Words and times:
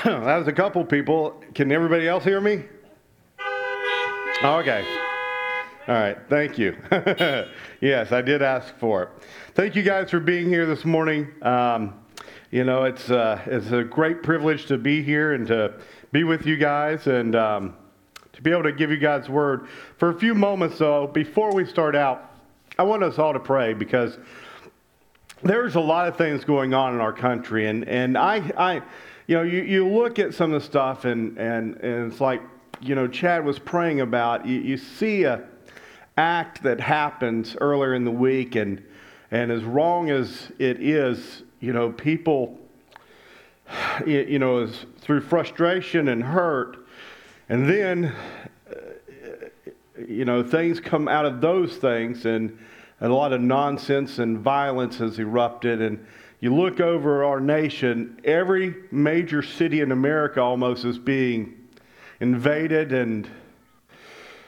that 0.04 0.36
was 0.38 0.48
a 0.48 0.52
couple 0.52 0.82
people. 0.82 1.42
Can 1.54 1.70
everybody 1.70 2.08
else 2.08 2.24
hear 2.24 2.40
me? 2.40 2.64
Oh, 4.42 4.56
okay. 4.60 4.82
All 5.88 5.94
right. 5.94 6.16
Thank 6.30 6.56
you. 6.56 6.74
yes, 7.82 8.10
I 8.10 8.22
did 8.22 8.40
ask 8.40 8.74
for 8.78 9.02
it. 9.02 9.08
Thank 9.54 9.76
you 9.76 9.82
guys 9.82 10.10
for 10.10 10.18
being 10.18 10.48
here 10.48 10.64
this 10.64 10.86
morning. 10.86 11.28
Um, 11.42 12.00
you 12.50 12.64
know, 12.64 12.84
it's 12.84 13.10
uh, 13.10 13.42
it's 13.44 13.72
a 13.72 13.84
great 13.84 14.22
privilege 14.22 14.64
to 14.66 14.78
be 14.78 15.02
here 15.02 15.34
and 15.34 15.46
to 15.48 15.74
be 16.12 16.24
with 16.24 16.46
you 16.46 16.56
guys 16.56 17.06
and 17.06 17.36
um, 17.36 17.76
to 18.32 18.40
be 18.40 18.50
able 18.52 18.62
to 18.62 18.72
give 18.72 18.90
you 18.90 18.96
God's 18.96 19.28
word. 19.28 19.68
For 19.98 20.08
a 20.08 20.18
few 20.18 20.34
moments, 20.34 20.78
though, 20.78 21.08
before 21.08 21.52
we 21.52 21.66
start 21.66 21.94
out, 21.94 22.32
I 22.78 22.84
want 22.84 23.02
us 23.02 23.18
all 23.18 23.34
to 23.34 23.40
pray 23.40 23.74
because 23.74 24.16
there's 25.42 25.74
a 25.74 25.80
lot 25.80 26.08
of 26.08 26.16
things 26.16 26.42
going 26.42 26.72
on 26.72 26.94
in 26.94 27.00
our 27.02 27.12
country, 27.12 27.66
and 27.66 27.86
and 27.86 28.16
I 28.16 28.36
I 28.56 28.82
you 29.30 29.36
know, 29.36 29.42
you, 29.42 29.62
you 29.62 29.86
look 29.86 30.18
at 30.18 30.34
some 30.34 30.52
of 30.52 30.60
the 30.60 30.66
stuff 30.66 31.04
and, 31.04 31.38
and, 31.38 31.76
and 31.76 32.10
it's 32.10 32.20
like, 32.20 32.42
you 32.80 32.96
know, 32.96 33.06
Chad 33.06 33.44
was 33.44 33.60
praying 33.60 34.00
about, 34.00 34.44
you, 34.44 34.58
you 34.58 34.76
see 34.76 35.22
a 35.22 35.44
act 36.16 36.64
that 36.64 36.80
happens 36.80 37.56
earlier 37.60 37.94
in 37.94 38.04
the 38.04 38.10
week 38.10 38.56
and, 38.56 38.82
and 39.30 39.52
as 39.52 39.62
wrong 39.62 40.10
as 40.10 40.50
it 40.58 40.82
is, 40.82 41.44
you 41.60 41.72
know, 41.72 41.92
people, 41.92 42.58
you 44.04 44.40
know, 44.40 44.66
through 44.98 45.20
frustration 45.20 46.08
and 46.08 46.24
hurt, 46.24 46.84
and 47.48 47.70
then, 47.70 48.12
uh, 48.68 49.70
you 50.08 50.24
know, 50.24 50.42
things 50.42 50.80
come 50.80 51.06
out 51.06 51.24
of 51.24 51.40
those 51.40 51.76
things 51.76 52.26
and, 52.26 52.58
and 52.98 53.12
a 53.12 53.14
lot 53.14 53.32
of 53.32 53.40
nonsense 53.40 54.18
and 54.18 54.40
violence 54.40 54.96
has 54.96 55.20
erupted 55.20 55.80
and, 55.80 56.04
you 56.40 56.54
look 56.54 56.80
over 56.80 57.22
our 57.24 57.38
nation, 57.38 58.18
every 58.24 58.74
major 58.90 59.42
city 59.42 59.82
in 59.82 59.92
America 59.92 60.40
almost 60.40 60.86
is 60.86 60.98
being 60.98 61.68
invaded 62.20 62.92
and 62.92 63.28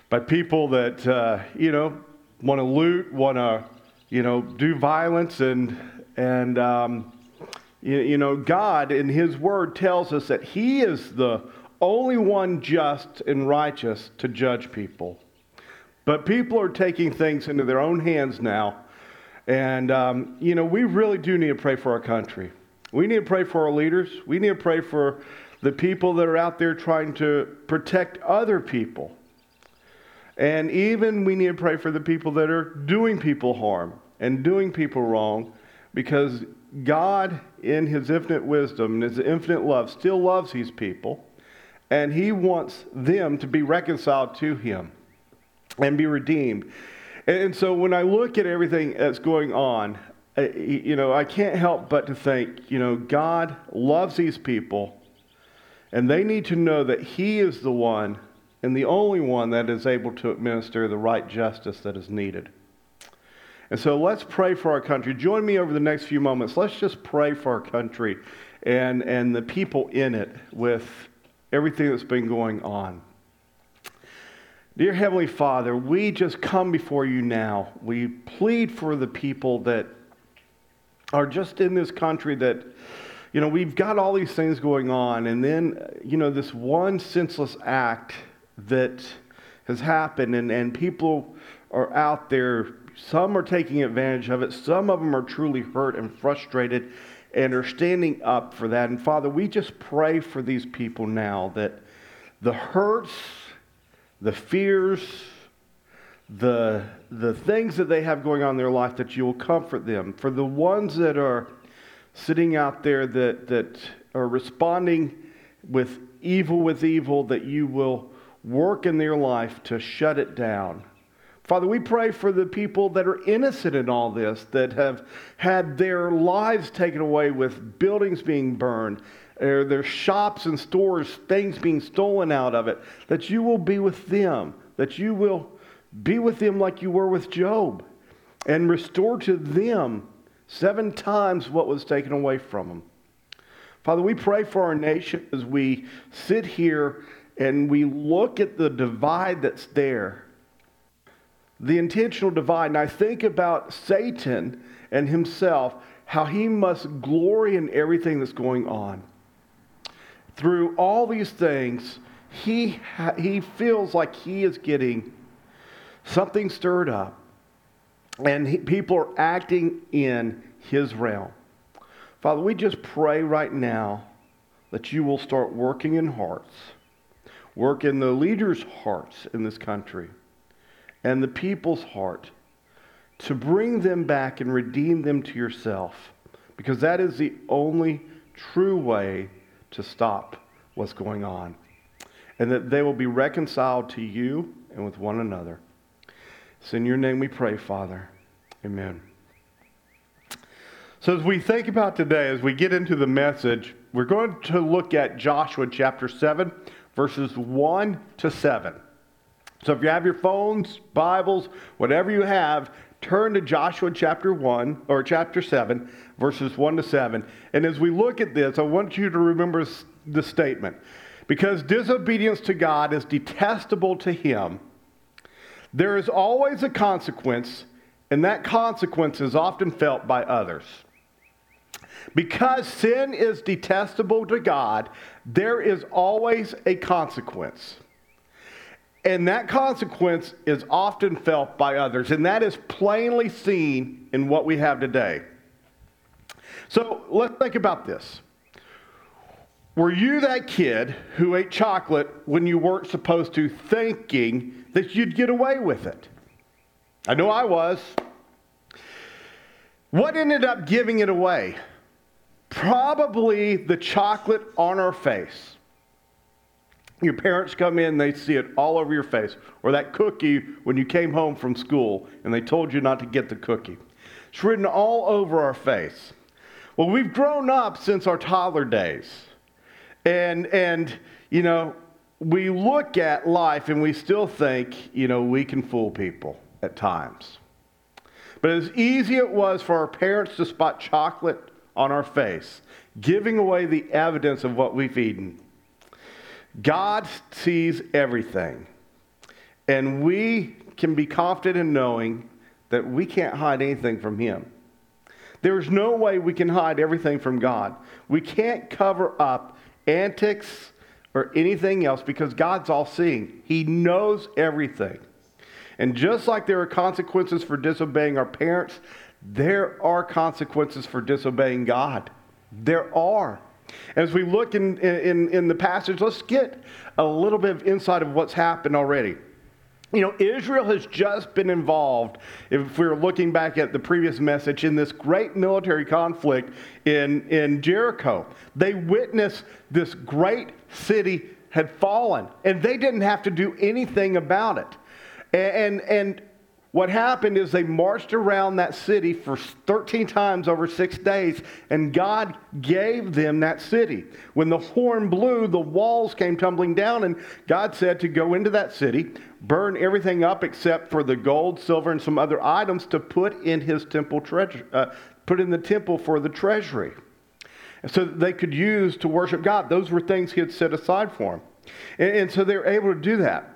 by 0.08 0.18
people 0.18 0.68
that, 0.68 1.06
uh, 1.06 1.40
you 1.54 1.70
know, 1.70 2.02
want 2.40 2.58
to 2.58 2.62
loot, 2.62 3.12
want 3.12 3.36
to, 3.36 3.64
you 4.08 4.22
know, 4.22 4.40
do 4.40 4.74
violence. 4.74 5.40
And, 5.40 5.78
and 6.16 6.58
um, 6.58 7.12
you, 7.82 7.98
you 7.98 8.16
know, 8.16 8.36
God 8.36 8.90
in 8.90 9.08
His 9.08 9.36
Word 9.36 9.76
tells 9.76 10.14
us 10.14 10.28
that 10.28 10.42
He 10.42 10.80
is 10.80 11.12
the 11.12 11.42
only 11.82 12.16
one 12.16 12.62
just 12.62 13.20
and 13.26 13.46
righteous 13.46 14.10
to 14.16 14.28
judge 14.28 14.72
people. 14.72 15.20
But 16.06 16.24
people 16.24 16.58
are 16.58 16.70
taking 16.70 17.12
things 17.12 17.48
into 17.48 17.64
their 17.64 17.80
own 17.80 18.00
hands 18.00 18.40
now 18.40 18.81
and, 19.46 19.90
um, 19.90 20.36
you 20.40 20.54
know, 20.54 20.64
we 20.64 20.84
really 20.84 21.18
do 21.18 21.36
need 21.36 21.48
to 21.48 21.54
pray 21.54 21.76
for 21.76 21.92
our 21.92 22.00
country. 22.00 22.52
We 22.92 23.06
need 23.06 23.16
to 23.16 23.22
pray 23.22 23.44
for 23.44 23.66
our 23.66 23.72
leaders. 23.72 24.10
We 24.26 24.38
need 24.38 24.48
to 24.48 24.54
pray 24.54 24.80
for 24.80 25.22
the 25.62 25.72
people 25.72 26.12
that 26.14 26.26
are 26.26 26.36
out 26.36 26.58
there 26.58 26.74
trying 26.74 27.14
to 27.14 27.56
protect 27.66 28.18
other 28.18 28.60
people. 28.60 29.16
And 30.36 30.70
even 30.70 31.24
we 31.24 31.34
need 31.34 31.48
to 31.48 31.54
pray 31.54 31.76
for 31.76 31.90
the 31.90 32.00
people 32.00 32.32
that 32.32 32.50
are 32.50 32.64
doing 32.64 33.18
people 33.18 33.54
harm 33.54 33.94
and 34.20 34.42
doing 34.42 34.72
people 34.72 35.02
wrong 35.02 35.52
because 35.94 36.44
God, 36.84 37.40
in 37.62 37.86
His 37.86 38.10
infinite 38.10 38.44
wisdom 38.44 38.94
and 38.94 39.02
His 39.02 39.18
infinite 39.18 39.62
love, 39.62 39.90
still 39.90 40.20
loves 40.20 40.52
these 40.52 40.70
people. 40.70 41.24
And 41.90 42.12
He 42.12 42.32
wants 42.32 42.84
them 42.94 43.36
to 43.38 43.46
be 43.46 43.62
reconciled 43.62 44.34
to 44.36 44.56
Him 44.56 44.90
and 45.78 45.98
be 45.98 46.06
redeemed. 46.06 46.72
And 47.26 47.54
so 47.54 47.72
when 47.72 47.92
I 47.94 48.02
look 48.02 48.38
at 48.38 48.46
everything 48.46 48.94
that's 48.94 49.18
going 49.18 49.52
on, 49.52 49.98
you 50.36 50.96
know, 50.96 51.12
I 51.12 51.24
can't 51.24 51.56
help 51.56 51.88
but 51.88 52.06
to 52.06 52.14
think, 52.14 52.70
you 52.70 52.78
know, 52.78 52.96
God 52.96 53.54
loves 53.72 54.16
these 54.16 54.38
people, 54.38 55.00
and 55.92 56.08
they 56.08 56.24
need 56.24 56.46
to 56.46 56.56
know 56.56 56.84
that 56.84 57.02
He 57.02 57.38
is 57.38 57.60
the 57.60 57.72
one 57.72 58.18
and 58.62 58.76
the 58.76 58.84
only 58.84 59.20
one 59.20 59.50
that 59.50 59.68
is 59.68 59.86
able 59.86 60.12
to 60.12 60.30
administer 60.30 60.88
the 60.88 60.96
right 60.96 61.28
justice 61.28 61.80
that 61.80 61.96
is 61.96 62.08
needed. 62.08 62.48
And 63.70 63.80
so 63.80 63.98
let's 63.98 64.24
pray 64.24 64.54
for 64.54 64.70
our 64.70 64.80
country. 64.80 65.14
Join 65.14 65.44
me 65.44 65.58
over 65.58 65.72
the 65.72 65.80
next 65.80 66.04
few 66.04 66.20
moments. 66.20 66.56
Let's 66.56 66.78
just 66.78 67.02
pray 67.02 67.34
for 67.34 67.52
our 67.52 67.60
country 67.60 68.18
and, 68.64 69.02
and 69.02 69.34
the 69.34 69.42
people 69.42 69.88
in 69.88 70.14
it 70.14 70.30
with 70.52 70.86
everything 71.52 71.90
that's 71.90 72.04
been 72.04 72.28
going 72.28 72.62
on. 72.62 73.00
Dear 74.74 74.94
Heavenly 74.94 75.26
Father, 75.26 75.76
we 75.76 76.10
just 76.10 76.40
come 76.40 76.72
before 76.72 77.04
you 77.04 77.20
now. 77.20 77.68
We 77.82 78.08
plead 78.08 78.72
for 78.72 78.96
the 78.96 79.06
people 79.06 79.58
that 79.64 79.86
are 81.12 81.26
just 81.26 81.60
in 81.60 81.74
this 81.74 81.90
country 81.90 82.34
that, 82.36 82.64
you 83.34 83.42
know, 83.42 83.48
we've 83.48 83.74
got 83.74 83.98
all 83.98 84.14
these 84.14 84.32
things 84.32 84.60
going 84.60 84.88
on, 84.88 85.26
and 85.26 85.44
then, 85.44 86.00
you 86.02 86.16
know, 86.16 86.30
this 86.30 86.54
one 86.54 86.98
senseless 86.98 87.54
act 87.66 88.14
that 88.56 89.04
has 89.64 89.78
happened, 89.78 90.34
and, 90.34 90.50
and 90.50 90.72
people 90.72 91.36
are 91.70 91.92
out 91.92 92.30
there. 92.30 92.76
Some 92.96 93.36
are 93.36 93.42
taking 93.42 93.82
advantage 93.82 94.30
of 94.30 94.40
it, 94.40 94.54
some 94.54 94.88
of 94.88 95.00
them 95.00 95.14
are 95.14 95.22
truly 95.22 95.60
hurt 95.60 95.96
and 95.96 96.10
frustrated 96.18 96.92
and 97.34 97.52
are 97.52 97.64
standing 97.64 98.22
up 98.22 98.54
for 98.54 98.68
that. 98.68 98.88
And 98.88 99.00
Father, 99.00 99.28
we 99.28 99.48
just 99.48 99.78
pray 99.78 100.20
for 100.20 100.40
these 100.40 100.64
people 100.64 101.06
now 101.06 101.52
that 101.56 101.82
the 102.40 102.54
hurts, 102.54 103.12
the 104.22 104.32
fears, 104.32 105.00
the, 106.38 106.84
the 107.10 107.34
things 107.34 107.76
that 107.76 107.88
they 107.88 108.02
have 108.02 108.22
going 108.22 108.42
on 108.42 108.50
in 108.50 108.56
their 108.56 108.70
life, 108.70 108.96
that 108.96 109.16
you 109.16 109.26
will 109.26 109.34
comfort 109.34 109.84
them. 109.84 110.14
For 110.14 110.30
the 110.30 110.44
ones 110.44 110.96
that 110.96 111.18
are 111.18 111.48
sitting 112.14 112.56
out 112.56 112.82
there 112.84 113.06
that, 113.06 113.48
that 113.48 113.78
are 114.14 114.28
responding 114.28 115.12
with 115.68 115.98
evil 116.22 116.60
with 116.60 116.84
evil, 116.84 117.24
that 117.24 117.44
you 117.44 117.66
will 117.66 118.10
work 118.44 118.86
in 118.86 118.96
their 118.96 119.16
life 119.16 119.60
to 119.64 119.78
shut 119.80 120.18
it 120.18 120.36
down. 120.36 120.84
Father, 121.44 121.66
we 121.66 121.80
pray 121.80 122.12
for 122.12 122.30
the 122.30 122.46
people 122.46 122.88
that 122.90 123.08
are 123.08 123.22
innocent 123.24 123.74
in 123.74 123.88
all 123.88 124.12
this, 124.12 124.46
that 124.52 124.72
have 124.72 125.06
had 125.36 125.76
their 125.76 126.12
lives 126.12 126.70
taken 126.70 127.00
away 127.00 127.32
with 127.32 127.78
buildings 127.80 128.22
being 128.22 128.54
burned, 128.54 129.02
or 129.40 129.64
their 129.64 129.82
shops 129.82 130.46
and 130.46 130.58
stores, 130.58 131.08
things 131.28 131.58
being 131.58 131.80
stolen 131.80 132.30
out 132.30 132.54
of 132.54 132.68
it, 132.68 132.78
that 133.08 133.30
you 133.30 133.42
will 133.42 133.58
be 133.58 133.78
with 133.78 134.06
them, 134.06 134.54
that 134.76 134.98
you 134.98 135.14
will 135.14 135.50
be 136.02 136.18
with 136.18 136.38
them 136.38 136.58
like 136.58 136.82
you 136.82 136.90
were 136.90 137.08
with 137.08 137.30
Job, 137.30 137.84
and 138.46 138.70
restore 138.70 139.18
to 139.18 139.36
them 139.36 140.08
seven 140.46 140.92
times 140.92 141.48
what 141.48 141.66
was 141.66 141.84
taken 141.84 142.12
away 142.12 142.38
from 142.38 142.68
them. 142.68 142.82
Father, 143.84 144.02
we 144.02 144.14
pray 144.14 144.44
for 144.44 144.62
our 144.62 144.74
nation 144.74 145.26
as 145.32 145.44
we 145.44 145.86
sit 146.12 146.46
here 146.46 147.04
and 147.38 147.68
we 147.68 147.84
look 147.84 148.38
at 148.38 148.56
the 148.56 148.70
divide 148.70 149.42
that's 149.42 149.66
there, 149.66 150.24
the 151.58 151.78
intentional 151.78 152.30
divide. 152.30 152.66
And 152.66 152.78
I 152.78 152.86
think 152.86 153.22
about 153.22 153.72
Satan 153.72 154.62
and 154.90 155.08
himself, 155.08 155.74
how 156.04 156.26
he 156.26 156.46
must 156.46 157.00
glory 157.00 157.56
in 157.56 157.70
everything 157.70 158.20
that's 158.20 158.32
going 158.32 158.68
on 158.68 159.02
through 160.36 160.74
all 160.76 161.06
these 161.06 161.30
things, 161.30 161.98
he, 162.30 162.80
he 163.18 163.40
feels 163.40 163.94
like 163.94 164.14
he 164.14 164.44
is 164.44 164.58
getting 164.58 165.12
something 166.04 166.48
stirred 166.48 166.88
up, 166.88 167.18
and 168.24 168.48
he, 168.48 168.58
people 168.58 168.96
are 168.96 169.08
acting 169.18 169.80
in 169.92 170.42
his 170.58 170.94
realm. 170.94 171.30
Father, 172.20 172.40
we 172.40 172.54
just 172.54 172.82
pray 172.82 173.22
right 173.22 173.52
now 173.52 174.04
that 174.70 174.92
you 174.92 175.04
will 175.04 175.18
start 175.18 175.52
working 175.52 175.94
in 175.94 176.06
hearts, 176.06 176.54
work 177.54 177.84
in 177.84 178.00
the 178.00 178.10
leaders' 178.10 178.64
hearts 178.82 179.26
in 179.34 179.42
this 179.42 179.58
country, 179.58 180.08
and 181.04 181.22
the 181.22 181.28
people's 181.28 181.82
heart 181.82 182.30
to 183.18 183.34
bring 183.34 183.80
them 183.80 184.04
back 184.04 184.40
and 184.40 184.52
redeem 184.52 185.02
them 185.02 185.22
to 185.22 185.34
yourself, 185.34 185.94
because 186.56 186.78
that 186.80 187.00
is 187.00 187.18
the 187.18 187.32
only 187.48 188.00
true 188.34 188.76
way 188.76 189.28
to 189.72 189.82
stop 189.82 190.36
what's 190.74 190.92
going 190.92 191.24
on, 191.24 191.54
and 192.38 192.50
that 192.50 192.70
they 192.70 192.82
will 192.82 192.94
be 192.94 193.06
reconciled 193.06 193.90
to 193.90 194.02
you 194.02 194.54
and 194.74 194.84
with 194.84 194.98
one 194.98 195.20
another. 195.20 195.60
It's 196.60 196.74
in 196.74 196.86
your 196.86 196.96
name 196.96 197.18
we 197.18 197.28
pray, 197.28 197.56
Father. 197.56 198.08
Amen. 198.64 199.02
So, 201.00 201.16
as 201.16 201.24
we 201.24 201.40
think 201.40 201.66
about 201.66 201.96
today, 201.96 202.28
as 202.28 202.42
we 202.42 202.54
get 202.54 202.72
into 202.72 202.94
the 202.94 203.08
message, 203.08 203.74
we're 203.92 204.04
going 204.04 204.40
to 204.42 204.60
look 204.60 204.94
at 204.94 205.16
Joshua 205.16 205.66
chapter 205.66 206.06
7, 206.06 206.52
verses 206.94 207.36
1 207.36 207.98
to 208.18 208.30
7. 208.30 208.74
So, 209.64 209.72
if 209.72 209.82
you 209.82 209.88
have 209.88 210.04
your 210.04 210.14
phones, 210.14 210.78
Bibles, 210.94 211.48
whatever 211.78 212.12
you 212.12 212.22
have, 212.22 212.70
turn 213.00 213.34
to 213.34 213.40
Joshua 213.40 213.90
chapter 213.90 214.32
1 214.32 214.82
or 214.86 215.02
chapter 215.02 215.42
7, 215.42 215.90
verses 216.22 216.56
1 216.56 216.76
to 216.76 216.82
7. 216.84 217.24
And 217.52 217.66
as 217.66 217.80
we 217.80 217.90
look 217.90 218.20
at 218.20 218.32
this, 218.32 218.56
I 218.56 218.62
want 218.62 218.96
you 218.96 219.10
to 219.10 219.18
remember 219.18 219.66
the 220.06 220.22
statement. 220.22 220.76
Because 221.26 221.64
disobedience 221.64 222.40
to 222.42 222.54
God 222.54 222.94
is 222.94 223.04
detestable 223.04 223.96
to 223.96 224.12
Him, 224.12 224.60
there 225.74 225.96
is 225.96 226.08
always 226.08 226.62
a 226.62 226.70
consequence, 226.70 227.64
and 228.10 228.24
that 228.24 228.44
consequence 228.44 229.20
is 229.20 229.34
often 229.34 229.72
felt 229.72 230.06
by 230.06 230.22
others. 230.22 230.64
Because 232.14 232.68
sin 232.68 233.14
is 233.14 233.42
detestable 233.42 234.24
to 234.26 234.38
God, 234.38 234.90
there 235.26 235.60
is 235.60 235.84
always 235.90 236.54
a 236.66 236.76
consequence. 236.76 237.78
And 239.04 239.26
that 239.26 239.48
consequence 239.48 240.34
is 240.46 240.64
often 240.70 241.16
felt 241.16 241.58
by 241.58 241.78
others, 241.78 242.12
and 242.12 242.24
that 242.26 242.44
is 242.44 242.56
plainly 242.68 243.28
seen 243.28 244.08
in 244.12 244.28
what 244.28 244.44
we 244.44 244.58
have 244.58 244.78
today. 244.78 245.22
So 246.72 247.02
let's 247.10 247.34
think 247.34 247.54
about 247.54 247.86
this. 247.86 248.22
Were 249.76 249.92
you 249.92 250.20
that 250.22 250.46
kid 250.46 250.96
who 251.16 251.34
ate 251.34 251.50
chocolate 251.50 252.08
when 252.24 252.46
you 252.46 252.56
weren't 252.56 252.86
supposed 252.86 253.34
to, 253.34 253.50
thinking 253.50 254.64
that 254.72 254.94
you'd 254.94 255.14
get 255.14 255.28
away 255.28 255.58
with 255.58 255.86
it? 255.86 256.08
I 257.06 257.12
know 257.12 257.28
I 257.28 257.44
was. 257.44 257.78
What 259.90 260.16
ended 260.16 260.46
up 260.46 260.66
giving 260.66 261.00
it 261.00 261.10
away? 261.10 261.56
Probably 262.48 263.56
the 263.56 263.76
chocolate 263.76 264.40
on 264.56 264.78
our 264.78 264.94
face. 264.94 265.56
Your 267.02 267.14
parents 267.14 267.54
come 267.54 267.78
in, 267.78 267.98
they 267.98 268.14
see 268.14 268.36
it 268.36 268.46
all 268.56 268.78
over 268.78 268.94
your 268.94 269.02
face. 269.02 269.36
Or 269.62 269.72
that 269.72 269.92
cookie 269.92 270.38
when 270.64 270.78
you 270.78 270.86
came 270.86 271.12
home 271.12 271.36
from 271.36 271.54
school 271.54 272.08
and 272.24 272.32
they 272.32 272.40
told 272.40 272.72
you 272.72 272.80
not 272.80 272.98
to 273.00 273.06
get 273.06 273.28
the 273.28 273.36
cookie. 273.36 273.76
It's 274.32 274.42
written 274.42 274.64
all 274.64 275.06
over 275.06 275.42
our 275.42 275.52
face. 275.52 276.14
Well, 276.76 276.88
we've 276.88 277.12
grown 277.12 277.50
up 277.50 277.76
since 277.76 278.06
our 278.06 278.16
toddler 278.16 278.64
days. 278.64 279.10
And, 280.04 280.46
and 280.46 280.98
you 281.30 281.42
know, 281.42 281.74
we 282.18 282.50
look 282.50 282.96
at 282.96 283.26
life 283.26 283.68
and 283.68 283.82
we 283.82 283.92
still 283.92 284.26
think, 284.26 284.94
you 284.94 285.08
know, 285.08 285.22
we 285.22 285.44
can 285.44 285.62
fool 285.62 285.90
people 285.90 286.38
at 286.62 286.76
times. 286.76 287.38
But 288.40 288.50
as 288.50 288.70
easy 288.72 289.16
it 289.16 289.30
was 289.30 289.62
for 289.62 289.76
our 289.76 289.86
parents 289.86 290.36
to 290.36 290.46
spot 290.46 290.80
chocolate 290.80 291.50
on 291.76 291.90
our 291.92 292.02
face, 292.02 292.60
giving 293.00 293.38
away 293.38 293.66
the 293.66 293.90
evidence 293.92 294.44
of 294.44 294.56
what 294.56 294.74
we've 294.74 294.98
eaten, 294.98 295.40
God 296.60 297.06
sees 297.30 297.82
everything. 297.94 298.66
And 299.68 300.02
we 300.02 300.56
can 300.76 300.94
be 300.94 301.06
confident 301.06 301.56
in 301.56 301.72
knowing 301.72 302.28
that 302.68 302.86
we 302.86 303.06
can't 303.06 303.34
hide 303.34 303.62
anything 303.62 304.00
from 304.00 304.18
Him. 304.18 304.51
There's 305.42 305.68
no 305.70 305.96
way 305.96 306.18
we 306.18 306.32
can 306.32 306.48
hide 306.48 306.80
everything 306.80 307.18
from 307.18 307.38
God. 307.38 307.76
We 308.08 308.20
can't 308.20 308.70
cover 308.70 309.20
up 309.20 309.58
antics 309.86 310.72
or 311.14 311.30
anything 311.34 311.84
else 311.84 312.02
because 312.02 312.32
God's 312.32 312.70
all 312.70 312.86
seeing. 312.86 313.42
He 313.44 313.64
knows 313.64 314.28
everything. 314.36 314.98
And 315.78 315.94
just 315.94 316.28
like 316.28 316.46
there 316.46 316.60
are 316.60 316.66
consequences 316.66 317.42
for 317.42 317.56
disobeying 317.56 318.16
our 318.16 318.26
parents, 318.26 318.78
there 319.20 319.82
are 319.82 320.04
consequences 320.04 320.86
for 320.86 321.00
disobeying 321.00 321.64
God. 321.64 322.10
There 322.52 322.96
are. 322.96 323.40
As 323.96 324.12
we 324.12 324.22
look 324.22 324.54
in, 324.54 324.78
in, 324.78 325.28
in 325.30 325.48
the 325.48 325.54
passage, 325.54 326.00
let's 326.00 326.22
get 326.22 326.62
a 326.98 327.04
little 327.04 327.38
bit 327.38 327.50
of 327.50 327.62
insight 327.64 328.02
of 328.02 328.12
what's 328.12 328.32
happened 328.32 328.76
already. 328.76 329.16
You 329.92 330.00
know, 330.00 330.14
Israel 330.18 330.64
has 330.64 330.86
just 330.86 331.34
been 331.34 331.50
involved, 331.50 332.16
if 332.48 332.78
we 332.78 332.86
are 332.86 332.96
looking 332.96 333.30
back 333.30 333.58
at 333.58 333.74
the 333.74 333.78
previous 333.78 334.20
message, 334.20 334.64
in 334.64 334.74
this 334.74 334.90
great 334.90 335.36
military 335.36 335.84
conflict 335.84 336.54
in, 336.86 337.28
in 337.28 337.60
Jericho. 337.60 338.26
They 338.56 338.72
witnessed 338.72 339.44
this 339.70 339.94
great 339.94 340.50
city 340.72 341.28
had 341.50 341.70
fallen, 341.70 342.28
and 342.44 342.62
they 342.62 342.78
didn't 342.78 343.02
have 343.02 343.22
to 343.24 343.30
do 343.30 343.54
anything 343.60 344.16
about 344.16 344.56
it. 344.56 344.76
And, 345.34 345.82
and 345.82 346.22
what 346.70 346.88
happened 346.88 347.36
is 347.36 347.52
they 347.52 347.62
marched 347.62 348.14
around 348.14 348.56
that 348.56 348.74
city 348.74 349.12
for 349.12 349.36
13 349.36 350.06
times 350.06 350.48
over 350.48 350.66
six 350.66 350.96
days, 350.96 351.42
and 351.68 351.92
God 351.92 352.38
gave 352.62 353.14
them 353.14 353.40
that 353.40 353.60
city. 353.60 354.04
When 354.32 354.48
the 354.48 354.58
horn 354.58 355.10
blew, 355.10 355.46
the 355.46 355.60
walls 355.60 356.14
came 356.14 356.38
tumbling 356.38 356.74
down, 356.74 357.04
and 357.04 357.22
God 357.46 357.74
said 357.74 358.00
to 358.00 358.08
go 358.08 358.32
into 358.32 358.48
that 358.50 358.72
city, 358.72 359.10
burn 359.42 359.76
everything 359.76 360.22
up 360.24 360.44
except 360.44 360.90
for 360.90 361.02
the 361.02 361.16
gold, 361.16 361.58
silver, 361.58 361.90
and 361.90 362.00
some 362.00 362.18
other 362.18 362.42
items 362.42 362.86
to 362.86 363.00
put 363.00 363.42
in 363.42 363.60
his 363.60 363.84
temple 363.84 364.20
treasure, 364.20 364.66
uh, 364.72 364.86
put 365.26 365.40
in 365.40 365.50
the 365.50 365.58
temple 365.58 365.98
for 365.98 366.20
the 366.20 366.28
treasury. 366.28 366.92
So 367.88 368.04
that 368.04 368.20
they 368.20 368.32
could 368.32 368.54
use 368.54 368.96
to 368.98 369.08
worship 369.08 369.42
God. 369.42 369.68
Those 369.68 369.90
were 369.90 370.00
things 370.00 370.32
he 370.32 370.40
had 370.40 370.52
set 370.52 370.72
aside 370.72 371.10
for 371.12 371.32
them. 371.32 371.40
And, 371.98 372.16
and 372.16 372.30
so 372.30 372.44
they 372.44 372.56
were 372.56 372.66
able 372.66 372.94
to 372.94 373.00
do 373.00 373.16
that. 373.18 373.48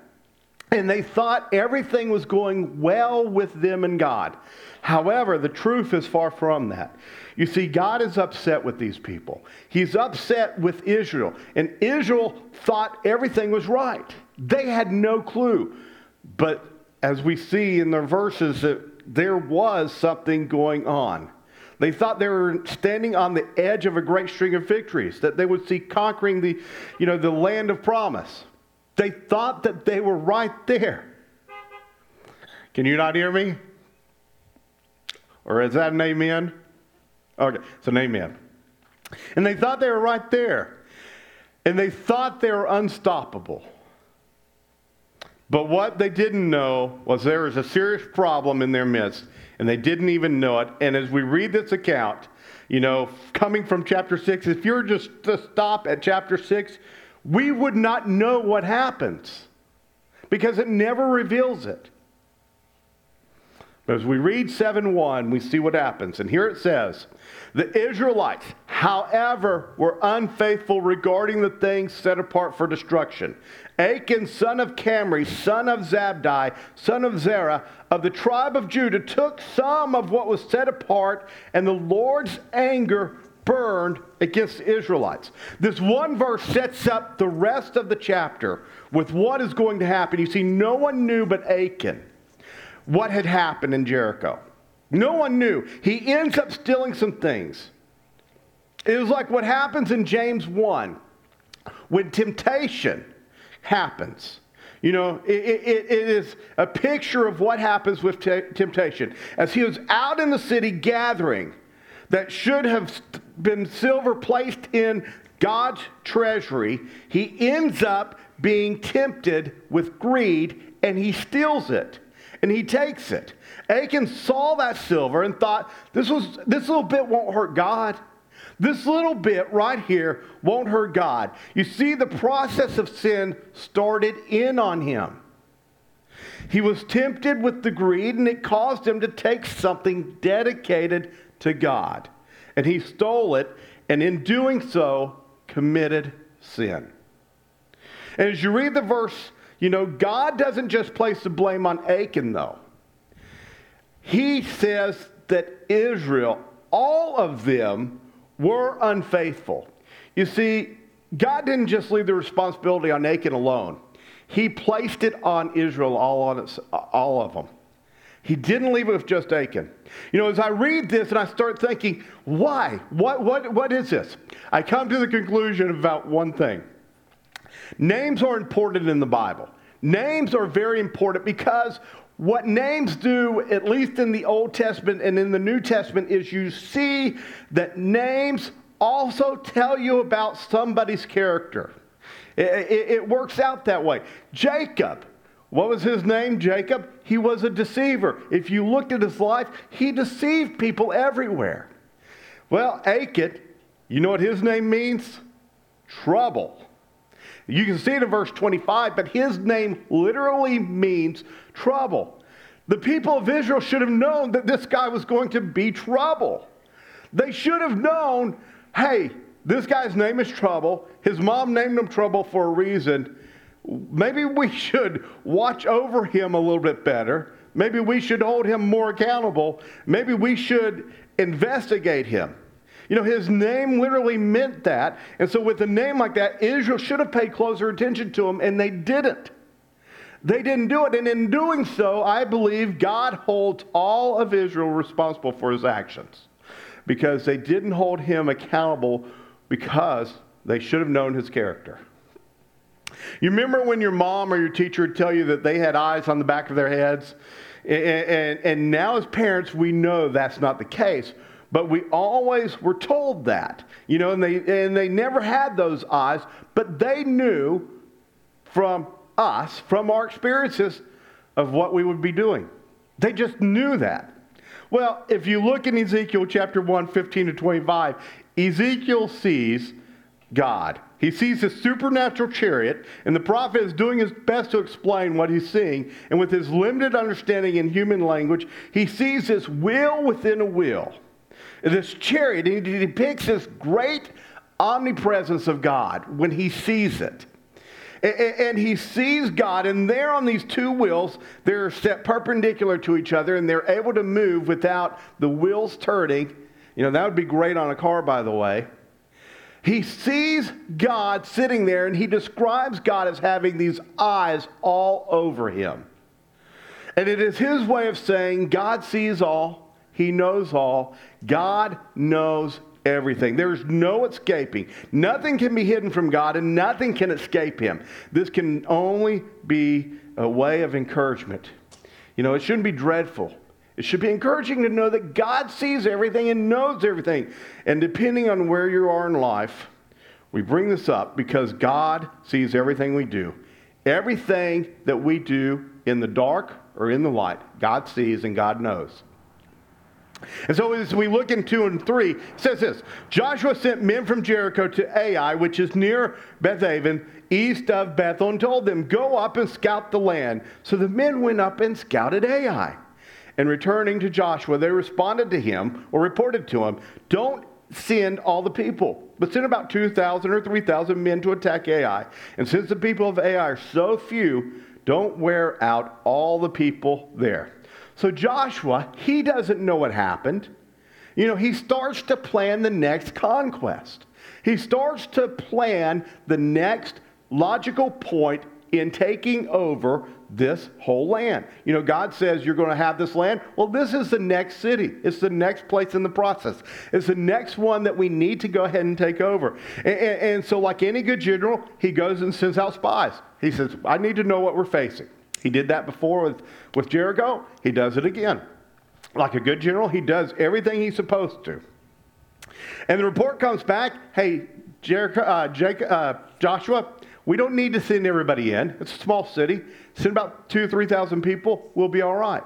And 0.71 0.89
they 0.89 1.01
thought 1.01 1.47
everything 1.53 2.09
was 2.09 2.25
going 2.25 2.81
well 2.81 3.25
with 3.25 3.53
them 3.53 3.85
and 3.85 3.97
God. 3.97 4.35
However, 4.81 5.37
the 5.37 5.47
truth 5.47 5.93
is 5.93 6.05
far 6.05 6.29
from 6.29 6.67
that. 6.69 6.93
You 7.37 7.45
see, 7.45 7.67
God 7.67 8.01
is 8.01 8.17
upset 8.17 8.65
with 8.65 8.77
these 8.77 8.97
people. 8.97 9.45
He's 9.69 9.95
upset 9.95 10.59
with 10.59 10.85
Israel. 10.85 11.33
And 11.55 11.73
Israel 11.79 12.41
thought 12.51 12.97
everything 13.05 13.49
was 13.49 13.67
right. 13.67 14.13
They 14.37 14.67
had 14.67 14.91
no 14.91 15.21
clue. 15.21 15.75
But 16.37 16.65
as 17.01 17.21
we 17.21 17.35
see 17.35 17.79
in 17.79 17.91
their 17.91 18.05
verses, 18.05 18.61
that 18.61 18.81
there 19.13 19.37
was 19.37 19.93
something 19.93 20.47
going 20.47 20.87
on. 20.87 21.29
They 21.79 21.91
thought 21.91 22.19
they 22.19 22.27
were 22.27 22.63
standing 22.65 23.15
on 23.15 23.33
the 23.33 23.47
edge 23.57 23.85
of 23.85 23.97
a 23.97 24.01
great 24.01 24.29
string 24.29 24.55
of 24.55 24.67
victories, 24.67 25.19
that 25.19 25.37
they 25.37 25.45
would 25.45 25.67
see 25.67 25.79
conquering 25.79 26.41
the, 26.41 26.59
you 26.99 27.05
know, 27.05 27.17
the 27.17 27.29
land 27.29 27.69
of 27.69 27.83
promise. 27.83 28.45
They 28.95 29.11
thought 29.11 29.63
that 29.63 29.85
they 29.85 29.99
were 29.99 30.17
right 30.17 30.65
there. 30.65 31.05
Can 32.73 32.85
you 32.85 32.97
not 32.97 33.15
hear 33.15 33.31
me? 33.31 33.55
Or 35.45 35.61
is 35.61 35.73
that 35.75 35.93
an 35.93 36.01
amen? 36.01 36.51
Okay, 37.39 37.59
it's 37.77 37.87
an 37.87 37.97
amen. 37.97 38.37
And 39.35 39.45
they 39.45 39.55
thought 39.55 39.79
they 39.79 39.89
were 39.89 39.99
right 39.99 40.29
there. 40.31 40.77
And 41.63 41.77
they 41.77 41.89
thought 41.89 42.41
they 42.41 42.51
were 42.51 42.65
unstoppable. 42.65 43.63
But 45.49 45.69
what 45.69 45.97
they 45.97 46.09
didn't 46.09 46.49
know 46.49 46.99
was 47.05 47.23
there 47.23 47.43
was 47.43 47.57
a 47.57 47.63
serious 47.63 48.03
problem 48.13 48.61
in 48.61 48.71
their 48.71 48.85
midst, 48.85 49.25
and 49.59 49.67
they 49.67 49.77
didn't 49.77 50.09
even 50.09 50.39
know 50.39 50.59
it. 50.59 50.69
And 50.81 50.95
as 50.95 51.09
we 51.09 51.21
read 51.21 51.53
this 51.53 51.71
account, 51.71 52.27
you 52.67 52.79
know, 52.79 53.09
coming 53.33 53.65
from 53.65 53.85
chapter 53.85 54.17
6, 54.17 54.47
if 54.47 54.65
you're 54.65 54.83
just 54.83 55.09
to 55.23 55.41
stop 55.53 55.87
at 55.87 56.01
chapter 56.01 56.37
6, 56.37 56.79
we 57.23 57.51
would 57.51 57.75
not 57.75 58.09
know 58.09 58.39
what 58.39 58.63
happens 58.63 59.47
because 60.29 60.57
it 60.57 60.67
never 60.67 61.07
reveals 61.07 61.65
it. 61.65 61.89
But 63.85 63.95
as 63.95 64.05
we 64.05 64.17
read 64.17 64.51
7 64.51 64.93
1, 64.93 65.29
we 65.29 65.39
see 65.39 65.59
what 65.59 65.73
happens. 65.73 66.19
And 66.19 66.29
here 66.29 66.47
it 66.47 66.57
says 66.57 67.07
The 67.53 67.89
Israelites, 67.89 68.45
however, 68.77 69.73
were 69.75 69.97
unfaithful 70.03 70.81
regarding 70.81 71.41
the 71.41 71.49
things 71.49 71.91
set 71.91 72.19
apart 72.19 72.55
for 72.55 72.67
destruction. 72.67 73.35
Achan, 73.79 74.27
son 74.27 74.59
of 74.59 74.75
Carmi, 74.75 75.25
son 75.25 75.67
of 75.67 75.79
Zabdi, 75.79 76.55
son 76.75 77.03
of 77.03 77.19
Zerah, 77.19 77.63
of 77.89 78.03
the 78.03 78.11
tribe 78.11 78.55
of 78.55 78.67
Judah, 78.67 78.99
took 78.99 79.41
some 79.55 79.95
of 79.95 80.11
what 80.11 80.27
was 80.27 80.47
set 80.47 80.67
apart, 80.67 81.27
and 81.55 81.65
the 81.65 81.71
Lord's 81.71 82.39
anger 82.53 83.17
burned 83.45 83.97
against 84.21 84.59
the 84.59 84.77
Israelites. 84.77 85.31
This 85.59 85.81
one 85.81 86.15
verse 86.15 86.43
sets 86.43 86.87
up 86.87 87.17
the 87.17 87.27
rest 87.27 87.77
of 87.77 87.89
the 87.89 87.95
chapter 87.95 88.61
with 88.91 89.11
what 89.11 89.41
is 89.41 89.55
going 89.55 89.79
to 89.79 89.87
happen. 89.87 90.19
You 90.19 90.27
see, 90.27 90.43
no 90.43 90.75
one 90.75 91.07
knew 91.07 91.25
but 91.25 91.49
Achan 91.49 92.03
what 92.85 93.09
had 93.09 93.25
happened 93.25 93.73
in 93.73 93.87
Jericho. 93.87 94.37
No 94.91 95.13
one 95.13 95.39
knew. 95.39 95.67
He 95.81 96.13
ends 96.13 96.37
up 96.37 96.51
stealing 96.51 96.93
some 96.93 97.13
things. 97.13 97.71
It 98.87 98.97
was 98.97 99.09
like 99.09 99.29
what 99.29 99.43
happens 99.43 99.91
in 99.91 100.05
James 100.05 100.47
1 100.47 100.97
when 101.89 102.09
temptation 102.09 103.05
happens. 103.61 104.39
You 104.81 104.93
know, 104.93 105.21
it, 105.25 105.43
it, 105.43 105.91
it 105.91 106.09
is 106.09 106.35
a 106.57 106.65
picture 106.65 107.27
of 107.27 107.41
what 107.41 107.59
happens 107.59 108.01
with 108.01 108.19
t- 108.19 108.41
temptation. 108.55 109.13
As 109.37 109.53
he 109.53 109.63
was 109.63 109.79
out 109.89 110.19
in 110.19 110.29
the 110.29 110.39
city 110.39 110.71
gathering, 110.71 111.53
that 112.09 112.31
should 112.31 112.63
have 112.63 113.01
been 113.41 113.65
silver 113.65 114.15
placed 114.15 114.69
in 114.71 115.05
God's 115.39 115.81
treasury, 116.05 116.79
he 117.09 117.35
ends 117.39 117.83
up 117.83 118.19
being 118.39 118.79
tempted 118.79 119.53
with 119.69 119.99
greed 119.99 120.73
and 120.81 120.97
he 120.97 121.11
steals 121.11 121.69
it 121.69 121.99
and 122.41 122.49
he 122.49 122.63
takes 122.63 123.11
it. 123.11 123.33
Achan 123.67 124.07
saw 124.07 124.55
that 124.55 124.77
silver 124.77 125.23
and 125.23 125.37
thought, 125.39 125.71
this, 125.91 126.09
was, 126.09 126.39
this 126.47 126.67
little 126.67 126.83
bit 126.83 127.05
won't 127.05 127.33
hurt 127.33 127.55
God. 127.55 127.99
This 128.59 128.85
little 128.85 129.15
bit 129.15 129.51
right 129.51 129.79
here 129.85 130.23
won't 130.41 130.67
hurt 130.67 130.93
God. 130.93 131.31
You 131.53 131.63
see, 131.63 131.93
the 131.93 132.07
process 132.07 132.77
of 132.77 132.89
sin 132.89 133.35
started 133.53 134.15
in 134.29 134.59
on 134.59 134.81
him. 134.81 135.21
He 136.49 136.61
was 136.61 136.83
tempted 136.85 137.41
with 137.41 137.63
the 137.63 137.71
greed, 137.71 138.15
and 138.15 138.27
it 138.27 138.41
caused 138.41 138.87
him 138.87 139.01
to 139.01 139.07
take 139.07 139.45
something 139.45 140.17
dedicated 140.21 141.11
to 141.39 141.53
God. 141.53 142.09
And 142.55 142.65
he 142.65 142.79
stole 142.79 143.35
it, 143.35 143.49
and 143.89 144.01
in 144.01 144.23
doing 144.23 144.61
so, 144.61 145.17
committed 145.47 146.13
sin. 146.41 146.91
And 148.17 148.29
as 148.29 148.41
you 148.41 148.51
read 148.51 148.73
the 148.73 148.81
verse, 148.81 149.31
you 149.59 149.69
know, 149.69 149.85
God 149.85 150.37
doesn't 150.37 150.69
just 150.69 150.93
place 150.93 151.21
the 151.21 151.29
blame 151.29 151.65
on 151.65 151.85
Achan, 151.85 152.33
though. 152.33 152.59
He 154.01 154.41
says 154.41 155.09
that 155.27 155.49
Israel, 155.67 156.39
all 156.71 157.17
of 157.17 157.43
them, 157.43 157.99
were 158.39 158.77
unfaithful. 158.81 159.67
You 160.15 160.25
see, 160.25 160.77
God 161.15 161.45
didn't 161.45 161.67
just 161.67 161.91
leave 161.91 162.05
the 162.05 162.13
responsibility 162.13 162.91
on 162.91 163.05
Achan 163.05 163.33
alone. 163.33 163.79
He 164.27 164.49
placed 164.49 165.03
it 165.03 165.21
on 165.23 165.55
Israel, 165.55 165.95
all, 165.95 166.21
on 166.23 166.39
its, 166.39 166.59
all 166.71 167.21
of 167.21 167.33
them. 167.33 167.47
He 168.23 168.35
didn't 168.35 168.73
leave 168.73 168.89
it 168.89 168.91
with 168.91 169.05
just 169.05 169.31
Achan. 169.31 169.71
You 170.11 170.19
know, 170.19 170.27
as 170.27 170.37
I 170.37 170.49
read 170.49 170.89
this 170.89 171.09
and 171.09 171.17
I 171.17 171.25
start 171.25 171.59
thinking, 171.59 172.03
why? 172.25 172.81
What, 172.89 173.23
what, 173.23 173.53
what 173.53 173.71
is 173.71 173.89
this? 173.89 174.17
I 174.51 174.61
come 174.61 174.89
to 174.89 174.97
the 174.97 175.07
conclusion 175.07 175.69
about 175.69 176.07
one 176.07 176.33
thing. 176.33 176.61
Names 177.77 178.21
are 178.21 178.35
important 178.35 178.89
in 178.89 178.99
the 178.99 179.05
Bible. 179.05 179.47
Names 179.81 180.35
are 180.35 180.45
very 180.45 180.79
important 180.79 181.23
because 181.23 181.79
what 182.17 182.47
names 182.47 182.95
do, 182.95 183.41
at 183.51 183.65
least 183.65 183.99
in 183.99 184.11
the 184.11 184.25
Old 184.25 184.53
Testament 184.53 185.01
and 185.01 185.19
in 185.19 185.31
the 185.31 185.39
New 185.39 185.59
Testament, 185.59 186.09
is 186.09 186.31
you 186.31 186.49
see 186.49 187.17
that 187.51 187.77
names 187.77 188.51
also 188.81 189.35
tell 189.35 189.77
you 189.77 189.99
about 189.99 190.37
somebody's 190.37 191.05
character. 191.05 191.71
It, 192.35 192.71
it, 192.71 192.91
it, 192.91 193.09
works 193.09 193.39
out 193.39 193.65
that 193.65 193.83
way. 193.83 194.01
Jacob, 194.33 195.05
what 195.49 195.69
was 195.69 195.81
his 195.81 196.03
name? 196.03 196.39
Jacob. 196.39 196.89
He 197.03 197.17
was 197.17 197.43
a 197.43 197.49
deceiver. 197.49 198.21
If 198.31 198.49
you 198.49 198.65
looked 198.65 198.91
at 198.91 199.01
his 199.01 199.19
life, 199.19 199.47
he 199.69 199.91
deceived 199.91 200.59
people 200.59 200.91
everywhere. 200.91 201.69
Well, 202.49 202.81
Achan, 202.85 203.39
you 203.87 203.99
know 203.99 204.09
what 204.09 204.19
his 204.19 204.43
name 204.43 204.69
means? 204.69 205.19
Trouble. 205.87 206.66
You 207.47 207.65
can 207.65 207.79
see 207.79 207.91
it 207.91 208.03
in 208.03 208.09
verse 208.09 208.29
25, 208.31 208.95
but 208.95 209.07
his 209.07 209.37
name 209.39 209.85
literally 209.89 210.59
means 210.59 211.23
trouble. 211.53 212.21
The 212.67 212.77
people 212.77 213.17
of 213.17 213.29
Israel 213.29 213.61
should 213.61 213.81
have 213.81 213.89
known 213.89 214.31
that 214.33 214.45
this 214.45 214.65
guy 214.65 214.89
was 214.89 215.05
going 215.05 215.29
to 215.29 215.41
be 215.41 215.71
trouble. 215.71 216.47
They 217.13 217.31
should 217.31 217.61
have 217.61 217.77
known 217.77 218.37
hey, 218.75 219.09
this 219.43 219.65
guy's 219.65 219.95
name 219.95 220.19
is 220.19 220.27
Trouble. 220.29 220.87
His 221.01 221.19
mom 221.19 221.53
named 221.53 221.79
him 221.79 221.87
Trouble 221.87 222.23
for 222.23 222.45
a 222.45 222.49
reason. 222.49 223.15
Maybe 223.65 224.23
we 224.23 224.49
should 224.51 225.03
watch 225.23 225.65
over 225.65 226.05
him 226.05 226.35
a 226.35 226.39
little 226.39 226.59
bit 226.59 226.85
better. 226.85 227.33
Maybe 227.55 227.79
we 227.79 227.99
should 227.99 228.21
hold 228.21 228.45
him 228.45 228.61
more 228.61 228.91
accountable. 228.91 229.61
Maybe 229.87 230.13
we 230.13 230.35
should 230.35 230.93
investigate 231.17 232.05
him. 232.05 232.35
You 232.89 232.95
know, 232.95 233.03
his 233.03 233.29
name 233.29 233.79
literally 233.79 234.17
meant 234.17 234.63
that. 234.63 234.97
And 235.19 235.29
so, 235.29 235.41
with 235.41 235.61
a 235.61 235.67
name 235.67 235.99
like 235.99 236.15
that, 236.15 236.41
Israel 236.41 236.77
should 236.77 236.99
have 236.99 237.11
paid 237.11 237.33
closer 237.33 237.69
attention 237.69 238.11
to 238.13 238.27
him, 238.27 238.39
and 238.39 238.59
they 238.59 238.69
didn't. 238.69 239.31
They 240.23 240.41
didn't 240.41 240.69
do 240.69 240.85
it. 240.85 240.95
And 240.95 241.07
in 241.07 241.29
doing 241.29 241.65
so, 241.65 242.03
I 242.03 242.23
believe 242.25 242.79
God 242.79 243.13
holds 243.15 243.65
all 243.73 244.19
of 244.19 244.33
Israel 244.33 244.69
responsible 244.69 245.31
for 245.31 245.51
his 245.51 245.63
actions 245.63 246.27
because 246.85 247.25
they 247.25 247.37
didn't 247.37 247.71
hold 247.71 247.99
him 247.99 248.29
accountable 248.29 249.05
because 249.49 250.13
they 250.45 250.59
should 250.59 250.79
have 250.79 250.89
known 250.89 251.13
his 251.13 251.29
character. 251.29 251.79
You 253.21 253.29
remember 253.29 253.63
when 253.63 253.81
your 253.81 253.91
mom 253.91 254.33
or 254.33 254.37
your 254.37 254.49
teacher 254.49 254.83
would 254.83 254.95
tell 254.95 255.13
you 255.13 255.25
that 255.25 255.43
they 255.43 255.59
had 255.59 255.75
eyes 255.75 256.07
on 256.07 256.19
the 256.19 256.25
back 256.25 256.49
of 256.49 256.55
their 256.55 256.69
heads? 256.69 257.15
And, 257.65 257.83
and, 257.83 258.39
and 258.39 258.71
now, 258.71 258.95
as 258.95 259.05
parents, 259.05 259.53
we 259.53 259.71
know 259.71 260.07
that's 260.07 260.39
not 260.39 260.57
the 260.57 260.65
case 260.65 261.13
but 261.51 261.69
we 261.69 261.81
always 261.91 262.61
were 262.61 262.73
told 262.73 263.25
that 263.25 263.63
you 263.87 263.97
know 263.97 264.11
and 264.11 264.23
they 264.23 264.37
and 264.65 264.75
they 264.75 264.89
never 264.89 265.21
had 265.21 265.55
those 265.55 265.83
eyes 265.85 266.21
but 266.55 266.79
they 266.79 267.03
knew 267.03 267.67
from 268.43 268.87
us 269.17 269.59
from 269.59 269.89
our 269.89 270.05
experiences 270.05 270.81
of 271.35 271.51
what 271.51 271.73
we 271.73 271.83
would 271.83 272.01
be 272.01 272.11
doing 272.11 272.49
they 272.99 273.13
just 273.13 273.39
knew 273.41 273.77
that 273.77 274.13
well, 274.69 275.05
if 275.07 275.25
you 275.25 275.43
look 275.43 275.65
in 275.65 275.77
Ezekiel 275.77 276.25
chapter 276.25 276.61
1, 276.61 276.87
15 276.87 277.27
to 277.27 277.33
25, 277.33 277.95
Ezekiel 278.37 279.07
sees 279.07 279.73
God. 280.33 280.79
He 280.99 281.11
sees 281.11 281.43
a 281.43 281.49
supernatural 281.49 282.31
chariot, 282.31 282.85
and 283.05 283.15
the 283.15 283.19
prophet 283.19 283.61
is 283.61 283.71
doing 283.71 283.99
his 283.99 284.11
best 284.11 284.51
to 284.51 284.59
explain 284.59 285.15
what 285.15 285.29
he's 285.29 285.49
seeing. 285.49 285.91
And 286.09 286.19
with 286.19 286.31
his 286.31 286.49
limited 286.49 286.95
understanding 286.95 287.57
in 287.57 287.69
human 287.69 288.01
language, 288.01 288.47
he 288.73 288.87
sees 288.87 289.27
this 289.27 289.47
wheel 289.47 290.03
within 290.03 290.41
a 290.41 290.45
wheel. 290.45 290.93
This 291.69 291.93
chariot, 291.93 292.47
he 292.47 292.59
depicts 292.59 293.25
this 293.25 293.47
great 293.59 294.11
omnipresence 294.59 295.47
of 295.47 295.61
God 295.61 296.17
when 296.17 296.31
he 296.31 296.49
sees 296.49 297.01
it. 297.01 297.25
And 298.03 298.57
he 298.59 298.75
sees 298.75 299.31
God, 299.31 299.65
and 299.65 299.89
there 299.89 300.13
on 300.13 300.23
these 300.23 300.43
two 300.43 300.71
wheels, 300.71 301.17
they're 301.45 301.71
set 301.71 302.03
perpendicular 302.03 302.77
to 302.79 302.95
each 302.95 303.11
other, 303.11 303.35
and 303.35 303.49
they're 303.49 303.69
able 303.69 303.91
to 303.93 304.03
move 304.03 304.47
without 304.47 304.99
the 305.19 305.27
wheels 305.27 305.77
turning. 305.77 306.35
You 306.75 306.83
know, 306.83 306.91
that 306.91 307.03
would 307.03 307.15
be 307.15 307.23
great 307.23 307.57
on 307.57 307.71
a 307.71 307.75
car, 307.75 308.03
by 308.03 308.21
the 308.21 308.31
way. 308.31 308.67
He 309.63 309.81
sees 309.81 310.51
God 310.77 311.25
sitting 311.25 311.65
there, 311.65 311.87
and 311.87 311.95
he 311.95 312.05
describes 312.05 312.79
God 312.79 313.07
as 313.07 313.17
having 313.17 313.57
these 313.57 313.79
eyes 313.97 314.47
all 314.61 315.07
over 315.09 315.49
him. 315.49 315.83
And 316.95 317.09
it 317.09 317.19
is 317.19 317.37
his 317.37 317.63
way 317.63 317.87
of 317.87 317.97
saying 317.97 318.49
God 318.49 318.83
sees 318.83 319.23
all, 319.23 319.66
he 319.97 320.11
knows 320.11 320.53
all, 320.53 320.95
God 321.25 321.79
knows 321.95 322.59
everything. 322.85 323.35
There's 323.35 323.65
no 323.65 324.05
escaping. 324.05 324.69
Nothing 324.91 325.39
can 325.39 325.55
be 325.55 325.63
hidden 325.63 325.89
from 325.89 326.11
God 326.11 326.35
and 326.35 326.53
nothing 326.53 326.93
can 326.93 327.09
escape 327.09 327.59
Him. 327.59 327.83
This 328.11 328.29
can 328.29 328.63
only 328.67 329.23
be 329.47 329.93
a 330.15 330.29
way 330.29 330.61
of 330.61 330.75
encouragement. 330.75 331.49
You 332.15 332.21
know, 332.21 332.35
it 332.35 332.43
shouldn't 332.43 332.63
be 332.63 332.71
dreadful. 332.71 333.33
It 333.75 333.85
should 333.85 333.99
be 333.99 334.11
encouraging 334.11 334.61
to 334.61 334.69
know 334.69 334.87
that 334.87 335.15
God 335.15 335.49
sees 335.49 335.87
everything 335.87 336.29
and 336.29 336.47
knows 336.47 336.85
everything. 336.85 337.33
And 337.65 337.81
depending 337.81 338.29
on 338.29 338.47
where 338.47 338.69
you 338.69 338.87
are 338.89 339.07
in 339.07 339.13
life, 339.13 339.67
we 340.31 340.43
bring 340.43 340.69
this 340.69 340.89
up 340.89 341.17
because 341.17 341.53
God 341.53 342.07
sees 342.23 342.53
everything 342.53 342.93
we 342.93 343.05
do. 343.05 343.33
Everything 343.83 344.67
that 344.85 344.97
we 344.97 345.17
do 345.17 345.71
in 345.87 346.01
the 346.01 346.07
dark 346.07 346.53
or 346.75 346.91
in 346.91 347.01
the 347.01 347.09
light, 347.09 347.39
God 347.59 347.87
sees 347.87 348.25
and 348.25 348.35
God 348.35 348.61
knows. 348.61 349.01
And 350.47 350.57
so 350.57 350.73
as 350.73 350.95
we 350.95 351.07
look 351.07 351.31
in 351.31 351.43
2 351.43 351.65
and 351.65 351.85
3, 351.85 352.11
it 352.11 352.19
says 352.37 352.59
this 352.59 352.81
Joshua 353.09 353.55
sent 353.55 353.83
men 353.83 354.05
from 354.05 354.23
Jericho 354.23 354.67
to 354.67 354.97
Ai, 354.97 355.35
which 355.35 355.59
is 355.59 355.75
near 355.75 356.15
Bethaven, 356.41 357.05
east 357.29 357.69
of 357.69 357.95
Bethel, 357.95 358.29
and 358.29 358.39
told 358.39 358.65
them, 358.65 358.87
Go 358.87 359.17
up 359.17 359.37
and 359.37 359.49
scout 359.49 359.91
the 359.91 359.99
land. 359.99 360.41
So 360.63 360.75
the 360.75 360.89
men 360.89 361.21
went 361.21 361.39
up 361.39 361.61
and 361.61 361.77
scouted 361.77 362.25
Ai. 362.25 362.75
And 363.37 363.47
returning 363.47 363.99
to 363.99 364.09
Joshua, 364.09 364.57
they 364.57 364.71
responded 364.71 365.29
to 365.31 365.39
him, 365.39 365.85
or 365.91 366.01
reported 366.01 366.47
to 366.49 366.65
him, 366.65 366.79
Don't 367.09 367.45
send 367.71 368.19
all 368.19 368.41
the 368.41 368.49
people, 368.49 369.03
but 369.19 369.31
send 369.31 369.45
about 369.45 369.69
2,000 369.69 370.31
or 370.31 370.41
3,000 370.41 371.03
men 371.03 371.21
to 371.21 371.33
attack 371.33 371.67
Ai. 371.67 372.05
And 372.37 372.47
since 372.47 372.69
the 372.69 372.75
people 372.75 373.09
of 373.09 373.19
Ai 373.19 373.35
are 373.35 373.57
so 373.57 373.97
few, 373.97 374.63
don't 374.85 375.17
wear 375.17 375.61
out 375.63 375.99
all 376.05 376.39
the 376.39 376.49
people 376.49 377.11
there. 377.15 377.56
So 377.97 378.11
Joshua, 378.11 378.93
he 378.95 379.23
doesn't 379.23 379.59
know 379.59 379.75
what 379.75 379.91
happened. 379.91 380.47
You 381.15 381.25
know, 381.25 381.35
he 381.35 381.51
starts 381.51 382.03
to 382.03 382.15
plan 382.15 382.61
the 382.61 382.69
next 382.69 383.15
conquest. 383.15 384.05
He 384.43 384.55
starts 384.55 385.07
to 385.07 385.27
plan 385.27 386.05
the 386.27 386.37
next 386.37 387.01
logical 387.31 387.89
point 387.89 388.43
in 388.71 388.91
taking 388.91 389.47
over 389.47 390.07
this 390.29 390.69
whole 390.77 391.07
land. 391.07 391.45
You 391.65 391.73
know, 391.73 391.81
God 391.81 392.13
says 392.13 392.45
you're 392.45 392.53
going 392.53 392.69
to 392.69 392.75
have 392.75 392.99
this 392.99 393.15
land. 393.15 393.41
Well, 393.55 393.67
this 393.67 393.95
is 393.95 394.11
the 394.11 394.19
next 394.19 394.57
city. 394.57 394.91
It's 395.03 395.19
the 395.19 395.31
next 395.31 395.67
place 395.67 395.95
in 395.95 396.03
the 396.03 396.09
process. 396.09 396.61
It's 396.93 397.07
the 397.07 397.15
next 397.15 397.57
one 397.57 397.81
that 397.83 397.97
we 397.97 398.09
need 398.09 398.39
to 398.41 398.47
go 398.47 398.65
ahead 398.65 398.85
and 398.85 398.95
take 398.95 399.21
over. 399.21 399.57
And, 399.77 399.87
and, 399.87 400.21
and 400.21 400.45
so, 400.45 400.59
like 400.59 400.83
any 400.83 401.01
good 401.01 401.19
general, 401.19 401.63
he 401.79 401.91
goes 401.91 402.21
and 402.21 402.35
sends 402.35 402.59
out 402.59 402.75
spies. 402.75 403.13
He 403.41 403.49
says, 403.49 403.75
I 403.85 403.97
need 403.97 404.17
to 404.17 404.23
know 404.23 404.39
what 404.39 404.55
we're 404.55 404.65
facing. 404.65 405.09
He 405.41 405.49
did 405.49 405.67
that 405.67 405.85
before 405.85 406.23
with, 406.23 406.41
with 406.75 406.89
Jericho. 406.89 407.45
He 407.63 407.71
does 407.71 407.97
it 407.97 408.05
again. 408.05 408.41
Like 409.15 409.35
a 409.35 409.39
good 409.39 409.59
general, 409.59 409.87
he 409.87 410.01
does 410.01 410.33
everything 410.37 410.81
he's 410.81 410.95
supposed 410.95 411.43
to. 411.45 411.61
And 412.87 412.99
the 412.99 413.05
report 413.05 413.39
comes 413.39 413.63
back 413.63 413.93
hey, 414.13 414.43
Jericho, 414.81 415.21
uh, 415.21 415.47
Jacob, 415.47 415.91
uh, 415.91 416.13
Joshua, 416.39 416.93
we 417.25 417.35
don't 417.35 417.55
need 417.55 417.73
to 417.73 417.81
send 417.81 418.07
everybody 418.07 418.53
in. 418.53 418.75
It's 418.79 418.95
a 418.95 418.99
small 418.99 419.25
city. 419.25 419.61
Send 419.95 420.11
about 420.11 420.49
two 420.49 420.67
3,000 420.67 421.21
people. 421.21 421.71
We'll 421.75 421.89
be 421.89 422.01
all 422.01 422.15
right. 422.15 422.43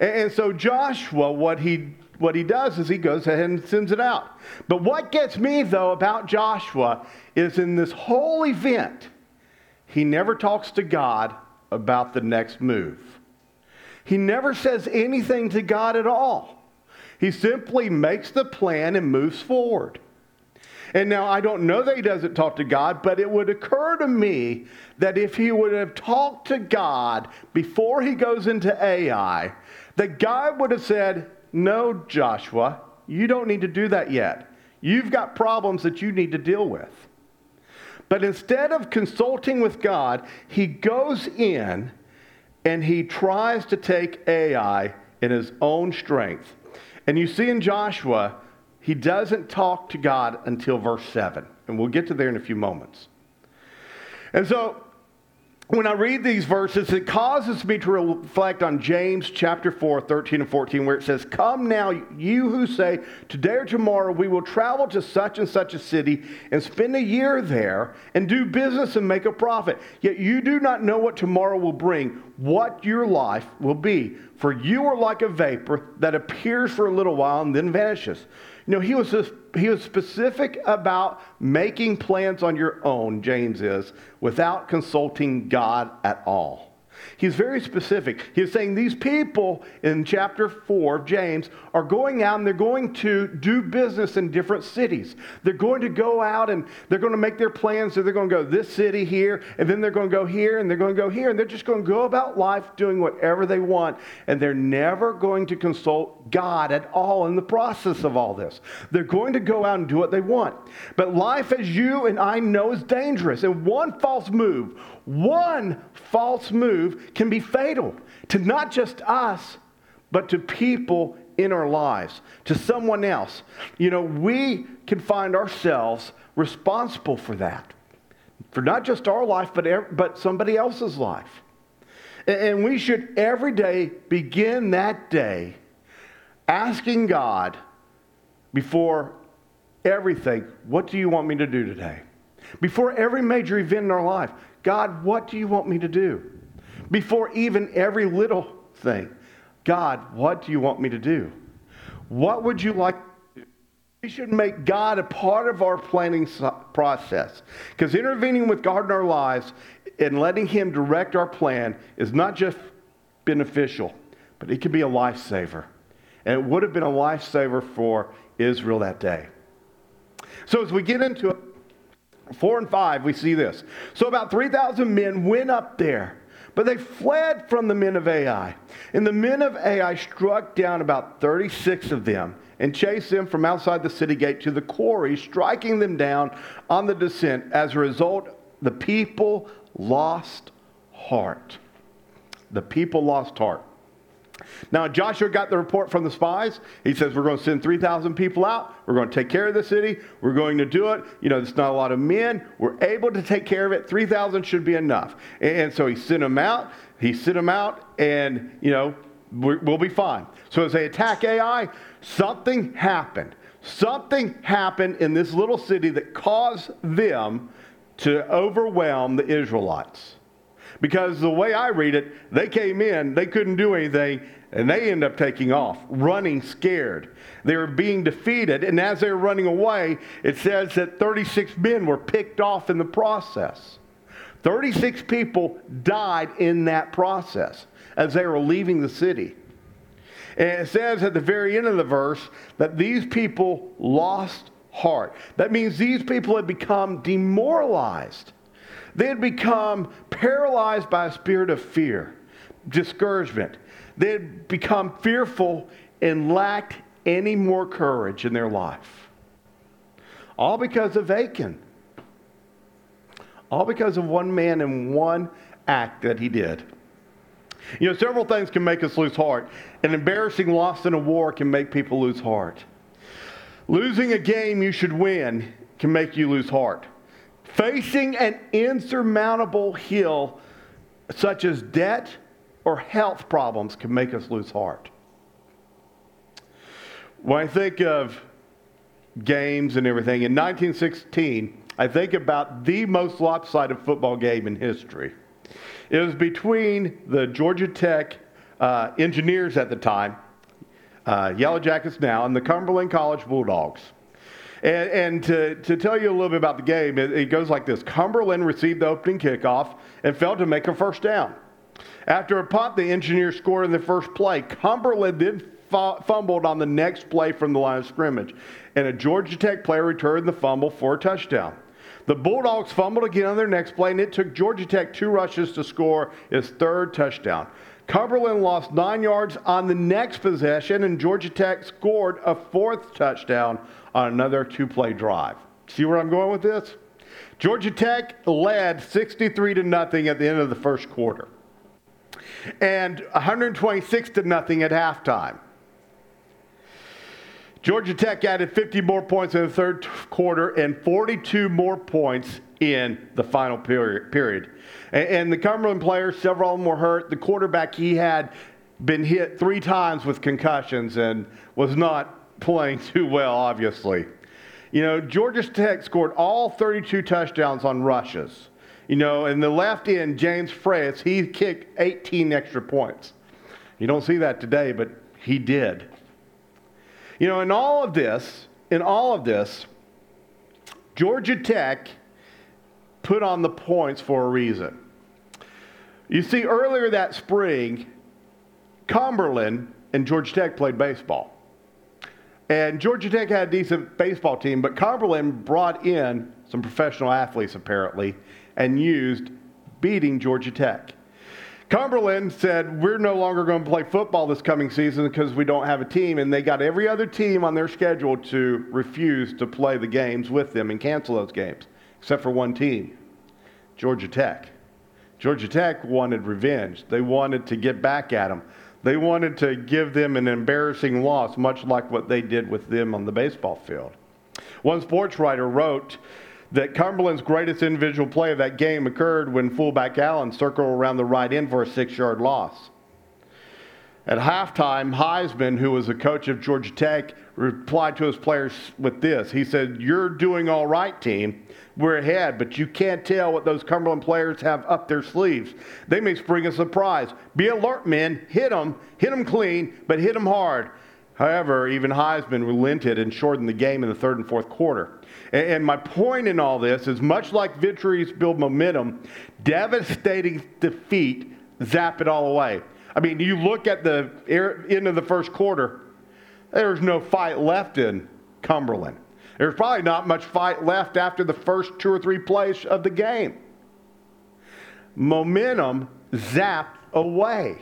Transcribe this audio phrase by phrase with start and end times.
[0.00, 3.90] And, and so Joshua, what he, what he does is he goes ahead and sends
[3.90, 4.38] it out.
[4.68, 9.08] But what gets me, though, about Joshua is in this whole event,
[9.86, 11.34] he never talks to God
[11.72, 12.98] about the next move.
[14.04, 16.58] He never says anything to God at all.
[17.18, 20.00] He simply makes the plan and moves forward.
[20.94, 23.96] And now I don't know that he doesn't talk to God, but it would occur
[23.96, 24.66] to me
[24.98, 29.52] that if he would have talked to God before he goes into Ai,
[29.96, 34.50] that God would have said, No, Joshua, you don't need to do that yet.
[34.80, 36.90] You've got problems that you need to deal with.
[38.12, 41.90] But instead of consulting with God, he goes in
[42.62, 44.92] and he tries to take Ai
[45.22, 46.52] in his own strength.
[47.06, 48.34] And you see in Joshua,
[48.80, 51.46] he doesn't talk to God until verse 7.
[51.66, 53.08] And we'll get to there in a few moments.
[54.34, 54.81] And so
[55.72, 60.42] when I read these verses, it causes me to reflect on James chapter 4, 13
[60.42, 62.98] and 14, where it says, Come now, you who say,
[63.30, 67.00] Today or tomorrow we will travel to such and such a city and spend a
[67.00, 69.78] year there and do business and make a profit.
[70.02, 74.18] Yet you do not know what tomorrow will bring, what your life will be.
[74.36, 78.26] For you are like a vapor that appears for a little while and then vanishes.
[78.66, 79.14] You know, he was,
[79.56, 86.22] he was specific about making plans on your own, James is, without consulting God at
[86.26, 86.71] all.
[87.16, 88.30] He's very specific.
[88.34, 92.92] He's saying these people in chapter 4 of James are going out and they're going
[92.94, 95.16] to do business in different cities.
[95.42, 97.94] They're going to go out and they're going to make their plans.
[97.94, 100.58] So they're going to go this city here, and then they're going to go here,
[100.58, 103.00] and they're going to go here, and they're just going to go about life doing
[103.00, 103.98] whatever they want.
[104.26, 108.60] And they're never going to consult God at all in the process of all this.
[108.90, 110.56] They're going to go out and do what they want.
[110.96, 113.42] But life, as you and I know, is dangerous.
[113.42, 117.94] And one false move, one false move can be fatal
[118.28, 119.58] to not just us,
[120.10, 123.42] but to people in our lives, to someone else.
[123.78, 127.72] You know, we can find ourselves responsible for that,
[128.50, 131.42] for not just our life, but, but somebody else's life.
[132.26, 135.56] And we should every day begin that day
[136.46, 137.56] asking God
[138.54, 139.12] before
[139.84, 142.02] everything, what do you want me to do today?
[142.60, 144.30] Before every major event in our life,
[144.62, 146.30] God, what do you want me to do?
[146.90, 149.08] Before even every little thing,
[149.64, 151.32] God, what do you want me to do?
[152.08, 152.96] What would you like
[154.02, 156.28] we should make God a part of our planning
[156.72, 157.42] process.
[157.70, 159.52] Because intervening with God in our lives
[160.00, 162.58] and letting Him direct our plan is not just
[163.24, 163.94] beneficial,
[164.40, 165.66] but it can be a lifesaver.
[166.24, 169.28] And it would have been a lifesaver for Israel that day.
[170.46, 171.36] So as we get into it,
[172.32, 173.64] Four and five, we see this.
[173.94, 176.18] So about 3,000 men went up there,
[176.54, 178.54] but they fled from the men of Ai.
[178.92, 183.44] And the men of Ai struck down about 36 of them and chased them from
[183.44, 186.36] outside the city gate to the quarry, striking them down
[186.70, 187.52] on the descent.
[187.52, 188.28] As a result,
[188.62, 190.52] the people lost
[190.92, 191.58] heart.
[192.50, 193.64] The people lost heart.
[194.70, 196.60] Now, Joshua got the report from the spies.
[196.84, 198.74] He says, We're going to send 3,000 people out.
[198.86, 199.98] We're going to take care of the city.
[200.20, 201.04] We're going to do it.
[201.20, 202.46] You know, there's not a lot of men.
[202.58, 203.88] We're able to take care of it.
[203.88, 205.16] 3,000 should be enough.
[205.40, 206.72] And so he sent them out.
[207.00, 208.94] He sent them out, and, you know,
[209.32, 210.26] we'll be fine.
[210.50, 211.68] So as they attack Ai,
[212.00, 213.34] something happened.
[213.62, 217.48] Something happened in this little city that caused them
[217.98, 220.16] to overwhelm the Israelites.
[220.80, 224.20] Because the way I read it, they came in, they couldn't do anything,
[224.52, 227.14] and they end up taking off, running scared.
[227.44, 231.86] They were being defeated, and as they were running away, it says that 36 men
[231.86, 233.78] were picked off in the process.
[234.42, 239.34] 36 people died in that process as they were leaving the city.
[240.36, 245.14] And it says at the very end of the verse that these people lost heart.
[245.36, 248.32] That means these people had become demoralized.
[248.94, 252.14] They had become paralyzed by a spirit of fear,
[252.68, 253.56] discouragement.
[253.96, 255.68] They had become fearful
[256.00, 256.76] and lacked
[257.06, 259.08] any more courage in their life.
[260.38, 261.58] All because of Achan.
[263.50, 265.28] All because of one man and one
[265.68, 266.62] act that he did.
[267.78, 269.48] You know, several things can make us lose heart.
[269.82, 272.64] An embarrassing loss in a war can make people lose heart.
[273.68, 276.86] Losing a game you should win can make you lose heart.
[277.44, 280.40] Facing an insurmountable hill,
[281.14, 282.08] such as debt
[282.64, 284.88] or health problems, can make us lose heart.
[287.22, 288.20] When I think of
[289.24, 295.12] games and everything, in 1916, I think about the most lopsided football game in history.
[295.90, 298.16] It was between the Georgia Tech
[298.60, 300.16] uh, engineers at the time,
[301.06, 303.80] uh, Yellow Jackets now, and the Cumberland College Bulldogs.
[304.62, 307.50] And, and to, to tell you a little bit about the game, it, it goes
[307.50, 311.34] like this Cumberland received the opening kickoff and failed to make a first down.
[312.06, 314.42] After a punt, the Engineers scored in the first play.
[314.42, 318.34] Cumberland then fumbled on the next play from the line of scrimmage,
[318.76, 321.54] and a Georgia Tech player returned the fumble for a touchdown.
[322.06, 325.52] The Bulldogs fumbled again on their next play, and it took Georgia Tech two rushes
[325.52, 327.46] to score its third touchdown.
[327.86, 333.58] Cumberland lost nine yards on the next possession, and Georgia Tech scored a fourth touchdown
[333.94, 335.36] on another two play drive.
[335.68, 336.76] See where I'm going with this?
[337.38, 341.28] Georgia Tech led 63 to nothing at the end of the first quarter
[342.60, 345.38] and 126 to nothing at halftime.
[347.62, 353.08] Georgia Tech added 50 more points in the third quarter and 42 more points in
[353.14, 354.50] the final period.
[354.92, 357.08] And the Cumberland players, several of them were hurt.
[357.08, 358.32] The quarterback, he had
[358.84, 364.06] been hit three times with concussions and was not playing too well, obviously.
[364.72, 368.48] You know, Georgia Tech scored all 32 touchdowns on rushes.
[368.88, 373.12] You know, in the left end, James Fritz, he kicked 18 extra points.
[373.78, 375.88] You don't see that today, but he did.
[377.18, 379.66] You know, in all of this, in all of this,
[380.96, 381.88] Georgia Tech
[383.02, 384.78] put on the points for a reason.
[386.08, 387.86] You see, earlier that spring,
[388.86, 391.36] Cumberland and Georgia Tech played baseball.
[392.48, 397.54] And Georgia Tech had a decent baseball team, but Cumberland brought in some professional athletes,
[397.54, 398.14] apparently,
[398.56, 399.30] and used
[399.80, 400.94] beating Georgia Tech.
[401.72, 405.64] Cumberland said, We're no longer going to play football this coming season because we don't
[405.66, 406.18] have a team.
[406.18, 410.28] And they got every other team on their schedule to refuse to play the games
[410.28, 411.64] with them and cancel those games,
[411.98, 412.98] except for one team
[413.76, 414.50] Georgia Tech.
[415.18, 416.84] Georgia Tech wanted revenge.
[416.90, 418.42] They wanted to get back at them.
[418.82, 422.94] They wanted to give them an embarrassing loss, much like what they did with them
[422.94, 423.92] on the baseball field.
[424.62, 425.96] One sports writer wrote
[426.52, 431.04] that Cumberland's greatest individual play of that game occurred when fullback Allen circled around the
[431.04, 432.70] right end for a six yard loss.
[434.06, 439.00] At halftime, Heisman, who was the coach of Georgia Tech, replied to his players with
[439.00, 439.30] this.
[439.30, 441.46] He said, You're doing all right, team.
[441.76, 445.54] We're ahead, but you can't tell what those Cumberland players have up their sleeves.
[445.88, 447.10] They may spring a surprise.
[447.36, 448.26] Be alert, men.
[448.28, 448.74] Hit them.
[448.98, 450.70] Hit them clean, but hit them hard.
[451.14, 455.00] However, even Heisman relented and shortened the game in the third and fourth quarter.
[455.32, 459.02] And my point in all this is much like victories build momentum,
[459.42, 461.32] devastating defeat
[461.64, 462.60] zap it all away.
[462.94, 464.10] I mean, you look at the
[464.68, 465.80] end of the first quarter,
[466.52, 468.08] there's no fight left in
[468.42, 468.98] Cumberland.
[469.38, 472.90] There's probably not much fight left after the first two or three plays of the
[472.90, 473.38] game.
[474.94, 477.56] Momentum zapped away.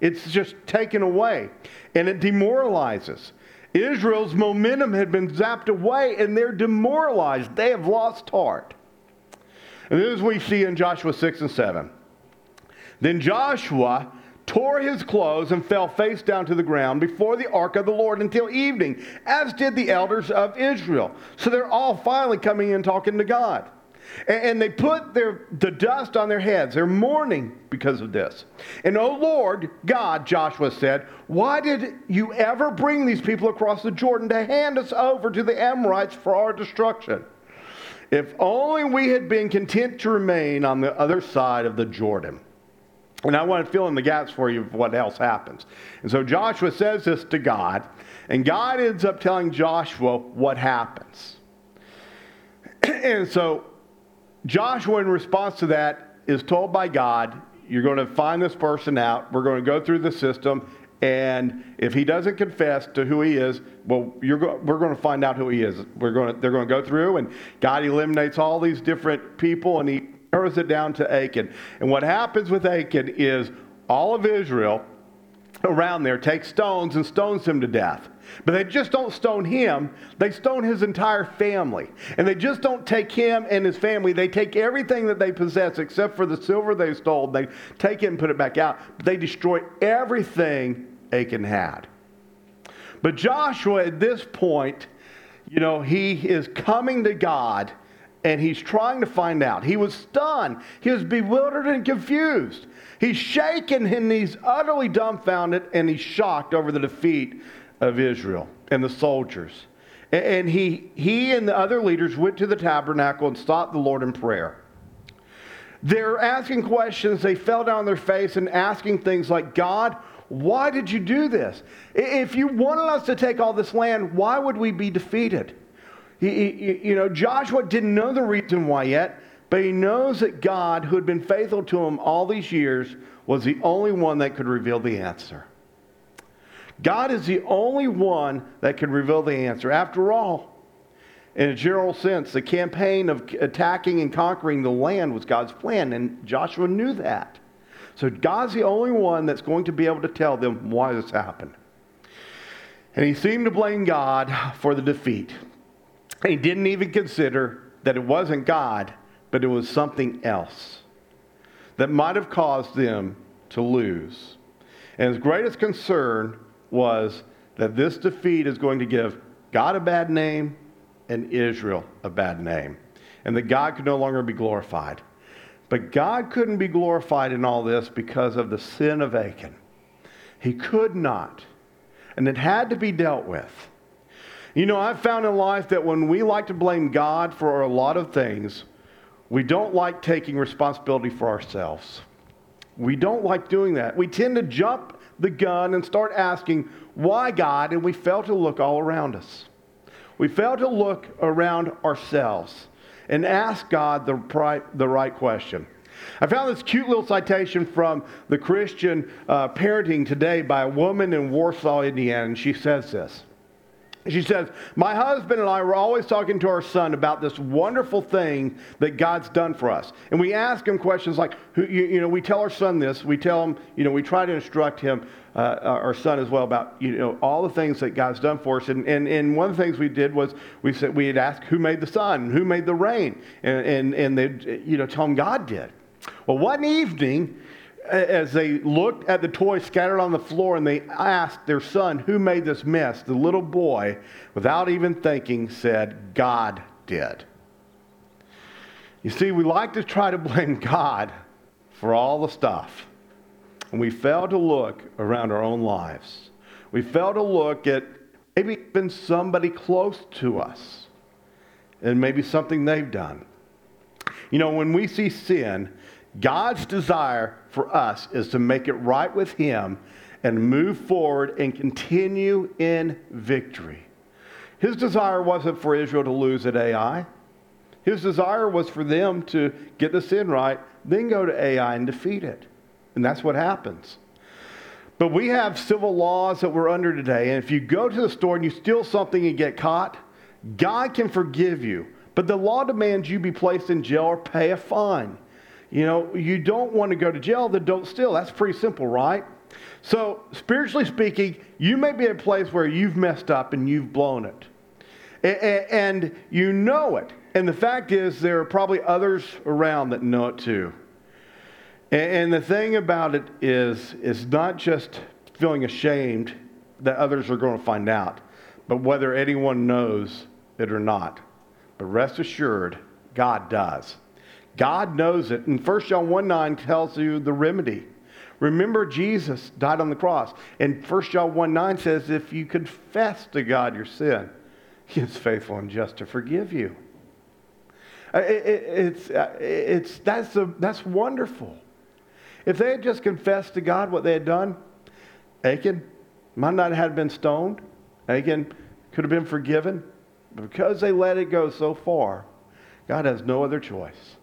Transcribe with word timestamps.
It's 0.00 0.30
just 0.30 0.54
taken 0.66 1.02
away, 1.02 1.50
and 1.94 2.08
it 2.08 2.20
demoralizes. 2.20 3.32
Israel's 3.74 4.34
momentum 4.34 4.92
had 4.92 5.12
been 5.12 5.30
zapped 5.30 5.68
away, 5.68 6.16
and 6.18 6.36
they're 6.36 6.52
demoralized. 6.52 7.54
They 7.54 7.70
have 7.70 7.86
lost 7.86 8.30
heart. 8.30 8.74
And 9.90 10.00
this 10.00 10.20
we 10.20 10.38
see 10.38 10.64
in 10.64 10.76
Joshua 10.76 11.12
6 11.12 11.40
and 11.40 11.50
7. 11.50 11.90
Then 13.00 13.20
Joshua 13.20 14.10
tore 14.46 14.80
his 14.80 15.04
clothes 15.04 15.52
and 15.52 15.64
fell 15.64 15.86
face 15.86 16.22
down 16.22 16.44
to 16.46 16.54
the 16.54 16.62
ground 16.62 17.00
before 17.00 17.36
the 17.36 17.50
ark 17.50 17.76
of 17.76 17.86
the 17.86 17.92
Lord 17.92 18.20
until 18.20 18.50
evening, 18.50 19.04
as 19.24 19.52
did 19.52 19.76
the 19.76 19.90
elders 19.90 20.30
of 20.30 20.58
Israel. 20.58 21.12
So 21.36 21.50
they're 21.50 21.70
all 21.70 21.96
finally 21.96 22.38
coming 22.38 22.70
in 22.70 22.82
talking 22.82 23.16
to 23.18 23.24
God. 23.24 23.68
And 24.28 24.60
they 24.60 24.68
put 24.68 25.14
their, 25.14 25.46
the 25.58 25.70
dust 25.70 26.16
on 26.16 26.28
their 26.28 26.40
heads. 26.40 26.74
They're 26.74 26.86
mourning 26.86 27.56
because 27.70 28.00
of 28.00 28.12
this. 28.12 28.44
And, 28.84 28.96
oh 28.96 29.16
Lord, 29.16 29.70
God, 29.86 30.26
Joshua 30.26 30.70
said, 30.70 31.06
why 31.26 31.60
did 31.60 31.94
you 32.08 32.32
ever 32.34 32.70
bring 32.70 33.06
these 33.06 33.20
people 33.20 33.48
across 33.48 33.82
the 33.82 33.90
Jordan 33.90 34.28
to 34.28 34.44
hand 34.44 34.78
us 34.78 34.92
over 34.92 35.30
to 35.30 35.42
the 35.42 35.60
Amorites 35.60 36.14
for 36.14 36.34
our 36.34 36.52
destruction? 36.52 37.24
If 38.10 38.34
only 38.38 38.84
we 38.84 39.08
had 39.08 39.28
been 39.28 39.48
content 39.48 40.00
to 40.00 40.10
remain 40.10 40.64
on 40.64 40.80
the 40.80 40.98
other 40.98 41.20
side 41.20 41.64
of 41.64 41.76
the 41.76 41.86
Jordan. 41.86 42.40
And 43.22 43.36
I 43.36 43.42
want 43.42 43.64
to 43.64 43.70
fill 43.70 43.86
in 43.86 43.94
the 43.94 44.02
gaps 44.02 44.32
for 44.32 44.50
you 44.50 44.62
of 44.62 44.72
what 44.72 44.94
else 44.94 45.18
happens. 45.18 45.66
And 46.02 46.10
so 46.10 46.24
Joshua 46.24 46.72
says 46.72 47.04
this 47.04 47.22
to 47.24 47.38
God, 47.38 47.86
and 48.28 48.44
God 48.44 48.80
ends 48.80 49.04
up 49.04 49.20
telling 49.20 49.52
Joshua 49.52 50.16
what 50.18 50.56
happens. 50.56 51.36
and 52.82 53.28
so 53.28 53.64
Joshua, 54.46 55.00
in 55.00 55.08
response 55.08 55.56
to 55.56 55.66
that, 55.68 56.16
is 56.26 56.42
told 56.42 56.72
by 56.72 56.88
God, 56.88 57.40
You're 57.68 57.82
going 57.82 57.98
to 57.98 58.06
find 58.06 58.40
this 58.42 58.54
person 58.54 58.98
out. 58.98 59.32
We're 59.32 59.42
going 59.42 59.64
to 59.64 59.68
go 59.68 59.84
through 59.84 60.00
the 60.00 60.12
system. 60.12 60.68
And 61.02 61.64
if 61.78 61.94
he 61.94 62.04
doesn't 62.04 62.36
confess 62.36 62.86
to 62.94 63.04
who 63.06 63.22
he 63.22 63.36
is, 63.36 63.62
well, 63.86 64.12
go- 64.20 64.60
we're 64.62 64.78
going 64.78 64.94
to 64.94 65.00
find 65.00 65.24
out 65.24 65.36
who 65.36 65.48
he 65.48 65.62
is. 65.62 65.86
We're 65.96 66.12
going 66.12 66.34
to, 66.34 66.40
they're 66.40 66.50
going 66.50 66.68
to 66.68 66.74
go 66.74 66.84
through, 66.84 67.16
and 67.16 67.32
God 67.60 67.84
eliminates 67.84 68.38
all 68.38 68.60
these 68.60 68.82
different 68.82 69.38
people, 69.38 69.80
and 69.80 69.88
he 69.88 70.08
narrows 70.32 70.58
it 70.58 70.68
down 70.68 70.92
to 70.94 71.10
Achan. 71.10 71.52
And 71.80 71.90
what 71.90 72.02
happens 72.02 72.50
with 72.50 72.66
Achan 72.66 73.14
is 73.16 73.50
all 73.88 74.14
of 74.14 74.26
Israel 74.26 74.84
around 75.64 76.02
there 76.02 76.18
takes 76.18 76.48
stones 76.48 76.96
and 76.96 77.04
stones 77.04 77.46
him 77.46 77.60
to 77.60 77.66
death. 77.66 78.08
But 78.44 78.52
they 78.52 78.64
just 78.64 78.90
don't 78.90 79.12
stone 79.12 79.44
him, 79.44 79.90
they 80.18 80.30
stone 80.30 80.64
his 80.64 80.82
entire 80.82 81.24
family. 81.24 81.90
And 82.16 82.26
they 82.26 82.34
just 82.34 82.60
don't 82.60 82.86
take 82.86 83.10
him 83.10 83.46
and 83.50 83.64
his 83.64 83.76
family, 83.76 84.12
they 84.12 84.28
take 84.28 84.56
everything 84.56 85.06
that 85.06 85.18
they 85.18 85.32
possess 85.32 85.78
except 85.78 86.16
for 86.16 86.26
the 86.26 86.40
silver 86.40 86.74
they 86.74 86.94
stole. 86.94 87.26
They 87.26 87.48
take 87.78 88.02
it 88.02 88.06
and 88.06 88.18
put 88.18 88.30
it 88.30 88.38
back 88.38 88.58
out. 88.58 88.78
But 88.96 89.06
they 89.06 89.16
destroy 89.16 89.60
everything 89.80 90.86
Achan 91.12 91.44
had. 91.44 91.86
But 93.02 93.16
Joshua, 93.16 93.86
at 93.86 93.98
this 94.00 94.26
point, 94.30 94.86
you 95.48 95.60
know, 95.60 95.82
he 95.82 96.12
is 96.12 96.48
coming 96.54 97.04
to 97.04 97.14
God 97.14 97.72
and 98.22 98.40
he's 98.40 98.60
trying 98.60 99.00
to 99.00 99.06
find 99.06 99.42
out. 99.42 99.64
He 99.64 99.76
was 99.76 99.94
stunned, 99.94 100.58
he 100.80 100.90
was 100.90 101.04
bewildered 101.04 101.66
and 101.66 101.84
confused. 101.84 102.66
He's 103.00 103.16
shaken 103.16 103.86
and 103.86 104.12
he's 104.12 104.36
utterly 104.44 104.88
dumbfounded 104.88 105.64
and 105.72 105.88
he's 105.88 106.00
shocked 106.00 106.52
over 106.52 106.70
the 106.70 106.80
defeat 106.80 107.42
of 107.80 107.98
Israel 107.98 108.48
and 108.68 108.82
the 108.82 108.90
soldiers. 108.90 109.66
And 110.12 110.48
he, 110.48 110.90
he 110.94 111.32
and 111.32 111.48
the 111.48 111.56
other 111.56 111.82
leaders 111.82 112.16
went 112.16 112.36
to 112.38 112.46
the 112.46 112.56
tabernacle 112.56 113.28
and 113.28 113.38
sought 113.38 113.72
the 113.72 113.78
Lord 113.78 114.02
in 114.02 114.12
prayer. 114.12 114.56
They're 115.82 116.18
asking 116.18 116.64
questions. 116.64 117.22
They 117.22 117.34
fell 117.34 117.64
down 117.64 117.78
on 117.78 117.84
their 117.84 117.96
face 117.96 118.36
and 118.36 118.48
asking 118.48 118.98
things 118.98 119.30
like, 119.30 119.54
God, 119.54 119.96
why 120.28 120.70
did 120.70 120.90
you 120.90 121.00
do 121.00 121.28
this? 121.28 121.62
If 121.94 122.34
you 122.34 122.48
wanted 122.48 122.82
us 122.82 123.06
to 123.06 123.16
take 123.16 123.40
all 123.40 123.52
this 123.52 123.72
land, 123.72 124.12
why 124.12 124.38
would 124.38 124.56
we 124.56 124.72
be 124.72 124.90
defeated? 124.90 125.56
He, 126.20 126.28
he, 126.28 126.88
you 126.88 126.94
know, 126.94 127.08
Joshua 127.08 127.64
didn't 127.64 127.94
know 127.94 128.12
the 128.12 128.22
reason 128.22 128.66
why 128.66 128.84
yet, 128.84 129.20
but 129.48 129.64
he 129.64 129.72
knows 129.72 130.20
that 130.20 130.42
God, 130.42 130.84
who 130.84 130.96
had 130.96 131.06
been 131.06 131.20
faithful 131.20 131.62
to 131.64 131.84
him 131.84 131.98
all 131.98 132.26
these 132.26 132.52
years, 132.52 132.94
was 133.26 133.42
the 133.42 133.58
only 133.62 133.92
one 133.92 134.18
that 134.18 134.36
could 134.36 134.46
reveal 134.46 134.78
the 134.78 134.98
answer. 134.98 135.46
God 136.82 137.10
is 137.10 137.26
the 137.26 137.42
only 137.42 137.88
one 137.88 138.44
that 138.60 138.76
can 138.76 138.90
reveal 138.90 139.22
the 139.22 139.34
answer. 139.34 139.70
After 139.70 140.12
all, 140.12 140.50
in 141.34 141.50
a 141.50 141.54
general 141.54 141.94
sense, 141.94 142.32
the 142.32 142.42
campaign 142.42 143.08
of 143.08 143.22
attacking 143.40 144.00
and 144.00 144.12
conquering 144.12 144.62
the 144.62 144.70
land 144.70 145.14
was 145.14 145.24
God's 145.24 145.52
plan, 145.52 145.92
and 145.92 146.24
Joshua 146.26 146.68
knew 146.68 146.92
that. 146.94 147.38
So 147.94 148.10
God's 148.10 148.54
the 148.54 148.62
only 148.62 148.90
one 148.90 149.26
that's 149.26 149.42
going 149.42 149.64
to 149.64 149.72
be 149.72 149.86
able 149.86 150.02
to 150.02 150.08
tell 150.08 150.36
them 150.36 150.70
why 150.70 150.92
this 150.92 151.10
happened. 151.10 151.54
And 152.96 153.04
he 153.04 153.14
seemed 153.14 153.44
to 153.44 153.50
blame 153.50 153.84
God 153.84 154.32
for 154.56 154.74
the 154.74 154.82
defeat. 154.82 155.32
He 156.26 156.36
didn't 156.36 156.66
even 156.66 156.92
consider 156.92 157.62
that 157.84 157.96
it 157.96 158.02
wasn't 158.02 158.46
God, 158.46 158.92
but 159.30 159.44
it 159.44 159.48
was 159.48 159.68
something 159.68 160.20
else 160.24 160.80
that 161.76 161.90
might 161.90 162.16
have 162.16 162.30
caused 162.30 162.74
them 162.74 163.16
to 163.50 163.62
lose. 163.62 164.36
And 164.98 165.14
his 165.14 165.22
greatest 165.22 165.58
concern 165.58 166.38
was 166.70 167.22
that 167.56 167.76
this 167.76 167.98
defeat 167.98 168.46
is 168.46 168.58
going 168.58 168.78
to 168.78 168.86
give 168.86 169.20
God 169.52 169.76
a 169.76 169.80
bad 169.80 170.10
name 170.10 170.56
and 171.08 171.32
Israel 171.32 171.84
a 172.04 172.10
bad 172.10 172.40
name, 172.40 172.76
and 173.24 173.36
that 173.36 173.42
God 173.42 173.76
could 173.76 173.84
no 173.84 173.96
longer 173.96 174.22
be 174.22 174.32
glorified. 174.32 175.02
But 175.68 175.92
God 175.92 176.30
couldn't 176.30 176.58
be 176.58 176.68
glorified 176.68 177.32
in 177.32 177.44
all 177.44 177.62
this 177.62 177.88
because 177.88 178.36
of 178.36 178.50
the 178.50 178.58
sin 178.58 179.00
of 179.00 179.14
Achan. 179.14 179.54
He 180.40 180.54
could 180.54 180.96
not, 180.96 181.44
and 182.16 182.26
it 182.26 182.38
had 182.38 182.70
to 182.70 182.76
be 182.76 182.92
dealt 182.92 183.26
with. 183.26 183.68
You 184.54 184.66
know, 184.66 184.78
I've 184.78 185.00
found 185.00 185.26
in 185.26 185.36
life 185.36 185.68
that 185.68 185.84
when 185.84 186.08
we 186.08 186.22
like 186.22 186.48
to 186.48 186.54
blame 186.54 186.90
God 186.90 187.32
for 187.32 187.60
a 187.60 187.68
lot 187.68 187.96
of 187.96 188.12
things, 188.12 188.64
we 189.28 189.44
don't 189.44 189.74
like 189.74 190.02
taking 190.02 190.36
responsibility 190.36 191.10
for 191.10 191.28
ourselves. 191.28 192.00
We 192.76 192.96
don't 192.96 193.24
like 193.24 193.48
doing 193.48 193.74
that. 193.74 193.96
We 193.96 194.08
tend 194.08 194.34
to 194.36 194.42
jump 194.42 194.99
the 195.20 195.30
gun 195.30 195.74
and 195.74 195.84
start 195.84 196.12
asking, 196.16 196.68
why 196.94 197.30
God? 197.30 197.72
And 197.72 197.82
we 197.82 197.92
fail 197.92 198.22
to 198.24 198.34
look 198.34 198.58
all 198.58 198.78
around 198.80 199.14
us. 199.14 199.44
We 200.18 200.28
fail 200.28 200.56
to 200.56 200.68
look 200.68 201.06
around 201.22 201.72
ourselves 201.84 202.68
and 203.08 203.24
ask 203.24 203.68
God 203.70 204.06
the 204.06 204.14
right, 204.14 204.78
the 204.78 204.88
right 204.88 205.14
question. 205.14 205.66
I 206.20 206.26
found 206.26 206.54
this 206.54 206.62
cute 206.62 206.88
little 206.88 207.06
citation 207.06 207.66
from 207.66 208.04
the 208.28 208.38
Christian 208.38 209.10
uh, 209.28 209.48
Parenting 209.48 210.06
Today 210.06 210.42
by 210.42 210.62
a 210.62 210.68
woman 210.68 211.12
in 211.12 211.30
Warsaw, 211.30 211.82
Indiana, 211.82 212.26
and 212.26 212.38
she 212.38 212.52
says 212.52 212.90
this. 212.92 213.24
She 214.08 214.22
says, 214.22 214.48
My 214.76 214.94
husband 214.94 215.40
and 215.40 215.48
I 215.48 215.62
were 215.62 215.74
always 215.74 216.06
talking 216.06 216.38
to 216.38 216.48
our 216.48 216.62
son 216.62 216.94
about 216.94 217.20
this 217.20 217.38
wonderful 217.38 218.00
thing 218.00 218.56
that 218.78 218.96
God's 218.96 219.28
done 219.28 219.52
for 219.52 219.70
us. 219.70 219.92
And 220.10 220.18
we 220.18 220.32
ask 220.32 220.66
him 220.66 220.78
questions 220.78 221.18
like, 221.18 221.34
you, 221.54 221.64
you 221.64 222.00
know, 222.00 222.08
we 222.08 222.22
tell 222.22 222.40
our 222.40 222.48
son 222.48 222.78
this, 222.78 223.04
we 223.04 223.18
tell 223.18 223.44
him, 223.44 223.56
you 223.76 223.84
know, 223.84 223.90
we 223.90 224.02
try 224.02 224.24
to 224.24 224.32
instruct 224.32 224.80
him, 224.80 225.06
uh, 225.36 225.58
our 225.62 225.92
son 225.92 226.18
as 226.18 226.30
well, 226.30 226.44
about, 226.44 226.76
you 226.80 226.96
know, 226.96 227.18
all 227.20 227.42
the 227.42 227.54
things 227.54 227.78
that 227.80 227.90
God's 227.90 228.20
done 228.20 228.38
for 228.38 228.58
us. 228.62 228.70
And, 228.70 228.88
and, 228.88 229.06
and 229.06 229.36
one 229.36 229.50
of 229.50 229.56
the 229.56 229.62
things 229.62 229.78
we 229.78 229.90
did 229.90 230.14
was 230.14 230.34
we 230.62 230.72
said, 230.72 230.96
we 230.96 231.06
had 231.06 231.18
asked 231.18 231.44
who 231.44 231.58
made 231.58 231.82
the 231.82 231.86
sun, 231.86 232.30
who 232.30 232.42
made 232.42 232.64
the 232.64 232.74
rain. 232.74 233.20
And, 233.42 233.66
and, 233.66 233.94
and 233.94 234.18
they, 234.18 234.60
you 234.64 234.78
know, 234.78 234.86
tell 234.86 235.04
him 235.04 235.14
God 235.14 235.44
did. 235.44 235.72
Well, 236.26 236.38
one 236.38 236.64
evening, 236.64 237.38
as 237.88 238.32
they 238.32 238.58
looked 238.58 239.08
at 239.08 239.22
the 239.22 239.28
toys 239.28 239.64
scattered 239.64 240.00
on 240.00 240.12
the 240.12 240.18
floor 240.18 240.56
and 240.56 240.66
they 240.66 240.82
asked 240.82 241.46
their 241.46 241.60
son, 241.60 241.98
Who 242.00 242.18
made 242.18 242.44
this 242.44 242.64
mess? 242.64 243.02
The 243.02 243.14
little 243.14 243.42
boy, 243.42 243.98
without 244.34 244.68
even 244.68 244.94
thinking, 244.94 245.48
said, 245.48 246.14
God 246.14 246.62
did. 246.86 247.24
You 249.02 249.10
see, 249.10 249.32
we 249.32 249.44
like 249.44 249.72
to 249.74 249.84
try 249.84 250.10
to 250.10 250.18
blame 250.18 250.60
God 250.60 251.12
for 251.72 251.94
all 251.94 252.20
the 252.20 252.32
stuff. 252.32 252.86
And 253.72 253.80
we 253.80 253.90
fail 253.90 254.28
to 254.28 254.38
look 254.38 254.82
around 254.98 255.32
our 255.32 255.42
own 255.42 255.62
lives. 255.62 256.30
We 256.72 256.82
fail 256.82 257.14
to 257.14 257.22
look 257.22 257.66
at 257.66 257.84
maybe 258.36 258.58
even 258.68 258.90
somebody 258.90 259.48
close 259.48 260.04
to 260.12 260.40
us 260.40 260.86
and 261.82 262.00
maybe 262.00 262.22
something 262.22 262.64
they've 262.64 262.90
done. 262.90 263.24
You 264.30 264.38
know, 264.38 264.50
when 264.50 264.72
we 264.72 264.86
see 264.86 265.08
sin, 265.08 265.72
God's 266.18 266.66
desire 266.66 267.38
for 267.50 267.74
us 267.74 268.08
is 268.12 268.28
to 268.28 268.38
make 268.38 268.66
it 268.66 268.74
right 268.74 269.14
with 269.14 269.32
Him 269.32 269.78
and 270.22 270.50
move 270.50 270.78
forward 270.78 271.38
and 271.38 271.54
continue 271.54 272.52
in 272.58 272.98
victory. 273.10 273.84
His 274.58 274.76
desire 274.76 275.22
wasn't 275.22 275.60
for 275.60 275.74
Israel 275.74 276.04
to 276.04 276.12
lose 276.12 276.44
at 276.46 276.56
Ai. 276.56 277.06
His 277.82 278.02
desire 278.02 278.48
was 278.48 278.68
for 278.68 278.84
them 278.84 279.22
to 279.24 279.52
get 279.78 279.92
the 279.92 280.02
sin 280.02 280.28
right, 280.28 280.60
then 280.84 281.08
go 281.08 281.24
to 281.24 281.44
Ai 281.44 281.74
and 281.76 281.86
defeat 281.86 282.24
it. 282.24 282.46
And 282.94 283.04
that's 283.04 283.24
what 283.24 283.34
happens. 283.34 283.98
But 284.98 285.12
we 285.12 285.28
have 285.28 285.58
civil 285.58 285.96
laws 285.96 286.42
that 286.42 286.50
we're 286.50 286.68
under 286.68 286.94
today. 286.94 287.30
And 287.30 287.42
if 287.42 287.50
you 287.50 287.58
go 287.58 287.88
to 287.88 288.00
the 288.02 288.10
store 288.10 288.36
and 288.36 288.44
you 288.44 288.50
steal 288.50 288.84
something 288.84 289.26
and 289.26 289.38
get 289.38 289.56
caught, 289.56 289.96
God 290.58 290.92
can 290.92 291.08
forgive 291.08 291.64
you. 291.64 291.86
But 292.14 292.26
the 292.26 292.36
law 292.36 292.64
demands 292.64 293.08
you 293.08 293.18
be 293.18 293.32
placed 293.32 293.70
in 293.70 293.82
jail 293.82 294.04
or 294.04 294.16
pay 294.18 294.50
a 294.50 294.58
fine. 294.58 295.16
You 295.70 295.86
know, 295.86 296.14
you 296.14 296.38
don't 296.38 296.72
want 296.72 296.90
to 296.90 296.96
go 296.96 297.12
to 297.12 297.20
jail, 297.20 297.48
then 297.48 297.64
don't 297.64 297.86
steal. 297.86 298.12
That's 298.12 298.30
pretty 298.30 298.58
simple, 298.58 298.86
right? 298.86 299.24
So, 299.82 300.24
spiritually 300.32 300.84
speaking, 300.84 301.36
you 301.58 301.76
may 301.76 301.92
be 301.92 302.04
at 302.04 302.10
a 302.10 302.14
place 302.14 302.52
where 302.52 302.66
you've 302.66 302.96
messed 302.96 303.30
up 303.30 303.52
and 303.52 303.68
you've 303.68 303.92
blown 303.92 304.24
it. 304.24 304.44
And 305.70 306.14
you 306.30 306.52
know 306.52 306.96
it. 306.96 307.12
And 307.34 307.46
the 307.46 307.52
fact 307.52 307.92
is, 307.92 308.20
there 308.20 308.40
are 308.40 308.44
probably 308.44 308.80
others 308.82 309.24
around 309.46 309.90
that 309.90 310.02
know 310.02 310.28
it 310.28 310.38
too. 310.38 310.72
And 311.92 312.32
the 312.32 312.40
thing 312.40 312.76
about 312.76 313.14
it 313.14 313.24
is, 313.40 313.94
it's 314.02 314.24
not 314.24 314.56
just 314.56 315.00
feeling 315.34 315.64
ashamed 315.64 316.34
that 316.80 316.96
others 316.96 317.30
are 317.30 317.36
going 317.36 317.58
to 317.58 317.64
find 317.64 317.88
out, 317.88 318.20
but 318.68 318.76
whether 318.76 319.14
anyone 319.14 319.66
knows 319.66 320.26
it 320.58 320.70
or 320.72 320.80
not. 320.80 321.20
But 321.78 321.86
rest 321.86 322.18
assured, 322.18 322.78
God 323.14 323.48
does. 323.48 323.96
God 324.60 324.94
knows 324.94 325.30
it. 325.30 325.46
And 325.46 325.66
1 325.66 325.80
John 325.86 326.10
1 326.10 326.28
9 326.28 326.56
tells 326.56 326.98
you 326.98 327.18
the 327.18 327.32
remedy. 327.32 327.86
Remember, 328.40 328.84
Jesus 328.84 329.52
died 329.58 329.80
on 329.80 329.88
the 329.88 329.96
cross. 329.96 330.34
And 330.58 330.86
1 330.86 331.02
John 331.04 331.32
1 331.32 331.52
9 331.54 331.78
says, 331.78 332.10
if 332.10 332.30
you 332.30 332.44
confess 332.44 333.26
to 333.28 333.42
God 333.42 333.74
your 333.74 333.86
sin, 333.86 334.28
He 334.84 335.00
is 335.00 335.16
faithful 335.16 335.56
and 335.56 335.70
just 335.70 335.96
to 335.96 336.06
forgive 336.06 336.52
you. 336.52 336.76
Uh, 338.12 338.18
it's, 338.18 339.08
uh, 339.08 339.34
it's, 339.40 339.98
that's, 340.00 340.36
a, 340.36 340.52
that's 340.58 340.84
wonderful. 340.84 341.56
If 342.44 342.58
they 342.58 342.72
had 342.72 342.82
just 342.82 343.02
confessed 343.02 343.54
to 343.54 343.62
God 343.62 343.90
what 343.90 344.04
they 344.04 344.12
had 344.12 344.26
done, 344.26 344.58
Achan 345.42 345.82
might 346.36 346.52
not 346.52 346.72
have 346.72 346.94
been 346.94 347.08
stoned. 347.08 347.62
Achan 348.10 348.52
could 348.92 349.04
have 349.04 349.10
been 349.10 349.24
forgiven. 349.24 349.82
But 350.34 350.50
because 350.50 350.82
they 350.82 350.92
let 350.92 351.16
it 351.16 351.30
go 351.30 351.48
so 351.48 351.72
far, 351.72 352.26
God 352.88 353.06
has 353.06 353.22
no 353.22 353.42
other 353.42 353.58
choice. 353.58 354.16